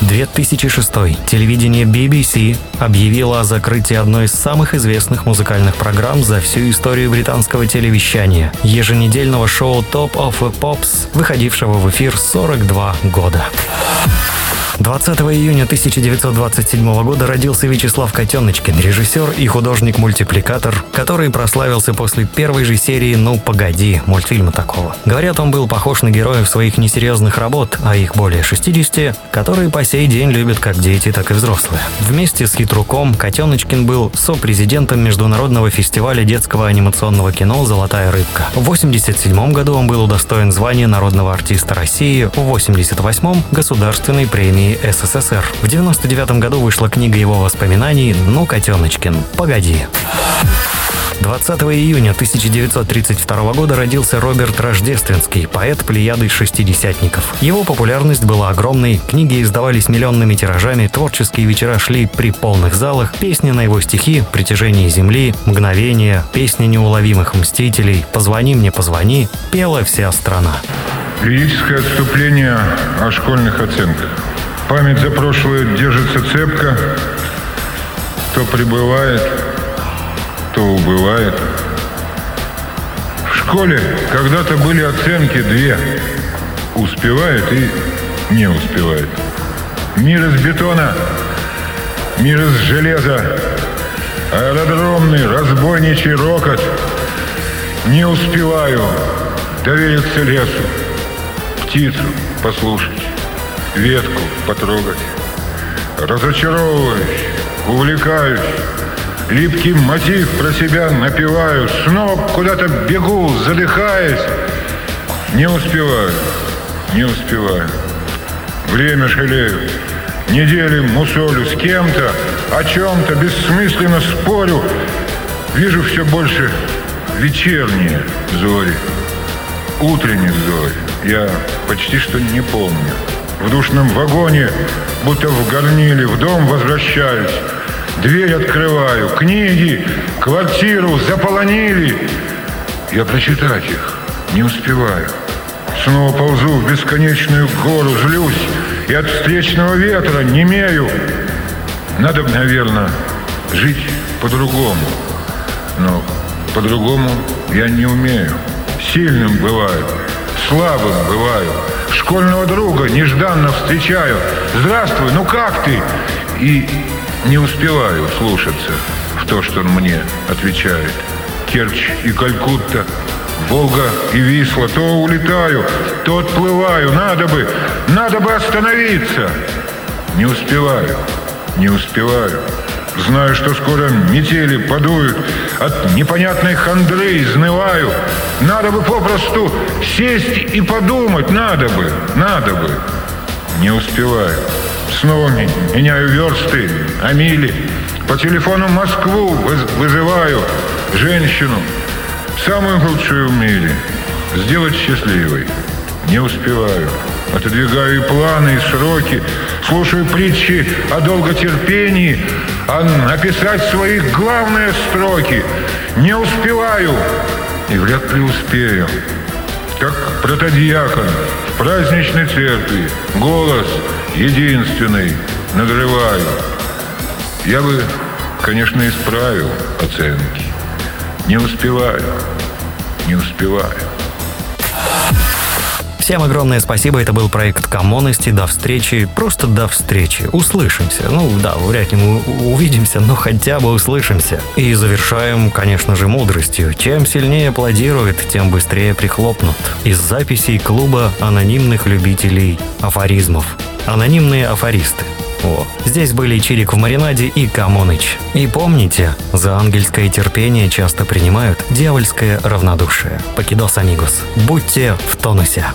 2006. 0.00 0.92
Телевидение 1.26 1.84
BBC 1.84 2.56
объявило 2.78 3.40
о 3.40 3.44
закрытии 3.44 3.94
одной 3.94 4.24
из 4.24 4.32
самых 4.32 4.74
известных 4.74 5.26
музыкальных 5.26 5.76
программ 5.76 6.24
за 6.24 6.40
всю 6.40 6.70
историю 6.70 7.10
британского 7.10 7.66
телевещания– 7.66 8.52
еженедельного 8.62 9.46
шоу 9.46 9.84
Top 9.92 10.12
of 10.14 10.34
the 10.40 10.54
Pops, 10.58 11.08
выходившего 11.14 11.74
в 11.74 11.88
эфир 11.90 12.16
42 12.16 12.96
года. 13.04 13.44
20 14.78 15.20
июня 15.20 15.64
1927 15.64 17.02
года 17.04 17.26
родился 17.26 17.66
Вячеслав 17.68 18.12
Котеночкин, 18.12 18.80
режиссер 18.80 19.30
и 19.38 19.46
художник-мультипликатор, 19.46 20.74
который 20.92 21.30
прославился 21.30 21.94
после 21.94 22.24
первой 22.24 22.64
же 22.64 22.76
серии 22.76 23.14
«Ну, 23.14 23.38
погоди» 23.38 24.02
мультфильма 24.06 24.50
такого. 24.50 24.96
Говорят, 25.04 25.38
он 25.38 25.50
был 25.52 25.68
похож 25.68 26.02
на 26.02 26.10
героев 26.10 26.48
своих 26.48 26.78
несерьезных 26.78 27.38
работ, 27.38 27.78
а 27.84 27.94
их 27.94 28.16
более 28.16 28.42
60, 28.42 29.16
которые 29.30 29.70
по 29.70 29.84
сей 29.92 30.06
день 30.06 30.30
любят 30.30 30.58
как 30.58 30.78
дети, 30.78 31.12
так 31.12 31.30
и 31.30 31.34
взрослые. 31.34 31.82
Вместе 32.00 32.46
с 32.46 32.54
Хитруком 32.54 33.14
Котеночкин 33.14 33.84
был 33.84 34.10
сопрезидентом 34.14 35.00
Международного 35.00 35.68
фестиваля 35.68 36.24
детского 36.24 36.66
анимационного 36.66 37.30
кино 37.30 37.62
«Золотая 37.66 38.10
рыбка». 38.10 38.48
В 38.54 38.62
1987 38.62 39.52
году 39.52 39.74
он 39.74 39.86
был 39.86 40.02
удостоен 40.04 40.50
звания 40.50 40.86
народного 40.86 41.34
артиста 41.34 41.74
России, 41.74 42.24
в 42.24 42.38
1988– 42.38 43.42
государственной 43.50 44.26
премии 44.26 44.78
СССР. 44.82 45.44
В 45.60 45.66
1999 45.66 46.40
году 46.40 46.60
вышла 46.60 46.88
книга 46.88 47.18
его 47.18 47.34
воспоминаний 47.34 48.16
«Ну, 48.26 48.46
Котеночкин, 48.46 49.14
погоди». 49.36 49.76
20 51.20 51.62
июня 51.62 52.12
1932 52.12 53.52
года 53.52 53.76
родился 53.76 54.20
Роберт 54.20 54.60
Рождественский, 54.60 55.46
поэт 55.46 55.78
плеяды 55.84 56.28
шестидесятников. 56.28 57.24
Его 57.40 57.64
популярность 57.64 58.24
была 58.24 58.50
огромной, 58.50 59.00
книги 59.08 59.42
издавались 59.42 59.88
миллионными 59.88 60.34
тиражами, 60.34 60.88
творческие 60.88 61.46
вечера 61.46 61.78
шли 61.78 62.06
при 62.06 62.30
полных 62.30 62.74
залах, 62.74 63.14
песни 63.18 63.50
на 63.50 63.62
его 63.62 63.80
стихи 63.80 64.22
«Притяжение 64.32 64.88
земли», 64.88 65.34
«Мгновение», 65.46 66.24
«Песни 66.32 66.66
неуловимых 66.66 67.34
мстителей», 67.34 68.04
«Позвони 68.12 68.54
мне, 68.54 68.72
позвони» 68.72 69.28
пела 69.50 69.84
вся 69.84 70.10
страна. 70.12 70.56
Лирическое 71.22 71.78
отступление 71.78 72.58
о 73.00 73.10
школьных 73.10 73.60
оценках. 73.60 74.10
Память 74.68 74.98
за 74.98 75.10
прошлое 75.10 75.76
держится 75.76 76.20
цепко, 76.32 76.76
то 78.34 78.44
прибывает, 78.44 79.22
то 80.54 80.62
убывает. 80.62 81.34
В 83.30 83.36
школе 83.36 83.80
когда-то 84.10 84.56
были 84.56 84.82
оценки 84.82 85.40
две. 85.42 85.76
Успевает 86.74 87.44
и 87.52 87.70
не 88.30 88.48
успевает. 88.48 89.08
Мир 89.96 90.24
из 90.26 90.40
бетона, 90.40 90.94
мир 92.18 92.40
из 92.40 92.56
железа, 92.60 93.38
аэродромный 94.32 95.26
разбойничий 95.26 96.14
рокот. 96.14 96.62
Не 97.86 98.06
успеваю 98.06 98.80
довериться 99.64 100.22
лесу, 100.22 100.62
птицу 101.62 102.04
послушать, 102.42 103.02
ветку 103.74 104.20
потрогать. 104.46 104.98
Разочаровываюсь, 105.98 107.26
увлекаюсь, 107.68 108.40
липкий 109.32 109.72
мотив 109.72 110.28
про 110.38 110.52
себя 110.52 110.90
напеваю, 110.90 111.68
снова 111.84 112.28
куда-то 112.28 112.68
бегу, 112.88 113.32
задыхаясь. 113.46 114.20
Не 115.34 115.48
успеваю, 115.48 116.12
не 116.94 117.04
успеваю. 117.04 117.68
Время 118.68 119.08
жалею, 119.08 119.60
недели 120.28 120.80
мусолю 120.80 121.46
с 121.46 121.56
кем-то, 121.56 122.12
о 122.54 122.64
чем-то 122.64 123.14
бессмысленно 123.14 124.00
спорю. 124.00 124.62
Вижу 125.54 125.82
все 125.82 126.04
больше 126.04 126.50
вечерние 127.18 128.02
зори, 128.32 128.74
утренних 129.80 130.32
зори. 130.32 130.74
Я 131.04 131.28
почти 131.68 131.98
что 131.98 132.18
не 132.18 132.42
помню. 132.42 132.92
В 133.40 133.50
душном 133.50 133.88
вагоне, 133.88 134.50
будто 135.04 135.28
в 135.28 135.50
горниле, 135.50 136.06
в 136.06 136.18
дом 136.18 136.46
возвращаюсь. 136.46 137.32
Дверь 137.98 138.34
открываю, 138.34 139.08
книги, 139.10 139.86
квартиру 140.20 140.98
заполонили. 140.98 141.96
Я 142.92 143.04
прочитать 143.04 143.68
их 143.68 144.02
не 144.34 144.42
успеваю. 144.42 145.06
Снова 145.84 146.16
ползу 146.16 146.48
в 146.48 146.70
бесконечную 146.70 147.48
гору, 147.62 147.90
злюсь, 148.04 148.48
и 148.88 148.94
от 148.94 149.06
встречного 149.08 149.74
ветра 149.74 150.22
немею. 150.22 150.88
Надо, 151.98 152.22
наверное, 152.22 152.88
жить 153.52 153.84
по-другому. 154.20 154.86
Но 155.78 156.02
по-другому 156.54 157.10
я 157.52 157.68
не 157.68 157.86
умею. 157.86 158.32
Сильным 158.92 159.36
бываю, 159.38 159.84
слабым 160.48 160.94
бываю. 161.08 161.50
Школьного 161.90 162.46
друга 162.46 162.88
нежданно 162.88 163.52
встречаю. 163.52 164.16
Здравствуй, 164.54 165.12
ну 165.12 165.24
как 165.24 165.64
ты? 165.64 165.80
И 166.40 166.68
не 167.26 167.38
успеваю 167.38 168.08
слушаться 168.18 168.72
в 169.20 169.26
то, 169.26 169.42
что 169.42 169.60
он 169.60 169.68
мне 169.68 170.00
отвечает. 170.28 170.92
Керчь 171.46 171.90
и 172.04 172.10
Калькутта, 172.12 172.84
Волга 173.48 173.90
и 174.12 174.18
Висла. 174.18 174.68
То 174.68 174.80
улетаю, 174.80 175.64
то 176.04 176.18
отплываю. 176.18 176.92
Надо 176.92 177.26
бы, 177.26 177.48
надо 177.88 178.20
бы 178.20 178.32
остановиться. 178.32 179.30
Не 180.16 180.26
успеваю, 180.26 180.96
не 181.56 181.68
успеваю. 181.68 182.40
Знаю, 183.06 183.34
что 183.34 183.54
скоро 183.54 183.88
метели 183.88 184.58
подуют, 184.58 185.16
от 185.58 185.94
непонятной 185.94 186.54
хандры 186.54 187.22
изнываю. 187.22 187.90
Надо 188.42 188.70
бы 188.70 188.82
попросту 188.82 189.50
сесть 189.96 190.54
и 190.54 190.60
подумать, 190.60 191.30
надо 191.30 191.68
бы, 191.70 191.90
надо 192.16 192.54
бы. 192.54 192.70
Не 193.60 193.70
успеваю. 193.70 194.38
Снова 195.00 195.28
ме- 195.28 195.48
меняю 195.74 196.08
версты, 196.08 196.68
а. 197.02 197.52
По 198.08 198.16
телефону 198.16 198.68
Москву 198.68 199.30
выз- 199.34 199.76
вызываю 199.78 200.40
женщину, 200.94 201.56
самую 202.44 202.78
лучшую 202.88 203.28
в 203.28 203.34
мире. 203.34 203.72
Сделать 204.36 204.74
счастливой. 204.74 205.46
Не 206.08 206.18
успеваю. 206.18 206.88
Отодвигаю 207.34 207.98
и 208.00 208.08
планы, 208.08 208.50
и 208.56 208.70
сроки. 208.70 209.22
Слушаю 209.66 210.04
притчи 210.06 210.66
о 210.90 211.00
долготерпении, 211.00 212.18
а 212.68 212.82
написать 213.08 213.62
свои 213.70 213.98
главные 214.00 214.72
строки. 214.90 215.42
Не 215.96 216.14
успеваю. 216.14 216.90
И 217.70 217.78
вряд 217.78 218.12
ли 218.12 218.20
успею. 218.20 218.86
Как 219.80 219.94
протодиакон 220.22 221.08
в 221.54 221.58
праздничной 221.58 222.26
церкви. 222.26 222.88
Голос 223.16 223.66
единственный 224.14 225.12
надрываю. 225.54 226.26
Я 227.44 227.60
бы, 227.60 227.82
конечно, 228.42 228.86
исправил 228.88 229.48
оценки. 229.80 230.44
Не 231.26 231.38
успеваю. 231.38 232.02
Не 233.06 233.14
успеваю. 233.14 233.78
Всем 235.98 236.20
огромное 236.20 236.58
спасибо, 236.58 237.00
это 237.00 237.12
был 237.12 237.28
проект 237.28 237.68
Коммонности. 237.68 238.30
До 238.30 238.48
встречи, 238.48 239.08
просто 239.14 239.46
до 239.46 239.68
встречи. 239.68 240.28
Услышимся. 240.32 241.04
Ну 241.08 241.30
да, 241.40 241.54
вряд 241.54 241.92
ли 241.92 241.98
мы 241.98 242.20
увидимся, 242.52 242.98
но 242.98 243.14
хотя 243.14 243.60
бы 243.60 243.70
услышимся. 243.70 244.40
И 244.56 244.74
завершаем, 244.74 245.52
конечно 245.52 245.94
же, 245.94 246.08
мудростью. 246.08 246.74
Чем 246.74 247.06
сильнее 247.06 247.50
аплодирует, 247.50 248.28
тем 248.28 248.50
быстрее 248.50 248.94
прихлопнут. 248.94 249.56
Из 249.84 249.96
записей 249.96 250.58
клуба 250.58 251.12
анонимных 251.20 251.86
любителей 251.86 252.58
афоризмов. 252.80 253.56
Анонимные 253.86 254.46
афористы. 254.48 255.04
О, 255.44 255.66
здесь 255.84 256.12
были 256.12 256.38
Чирик 256.38 256.72
в 256.72 256.76
маринаде 256.76 257.26
и 257.26 257.48
Камоныч. 257.48 258.16
И 258.34 258.46
помните, 258.46 259.14
за 259.32 259.56
ангельское 259.56 260.08
терпение 260.08 260.68
часто 260.68 261.04
принимают 261.04 261.64
дьявольское 261.70 262.40
равнодушие. 262.44 263.20
Покидос 263.34 263.78
амигос. 263.78 264.22
Будьте 264.46 264.96
в 265.08 265.16
тонусе. 265.16 265.66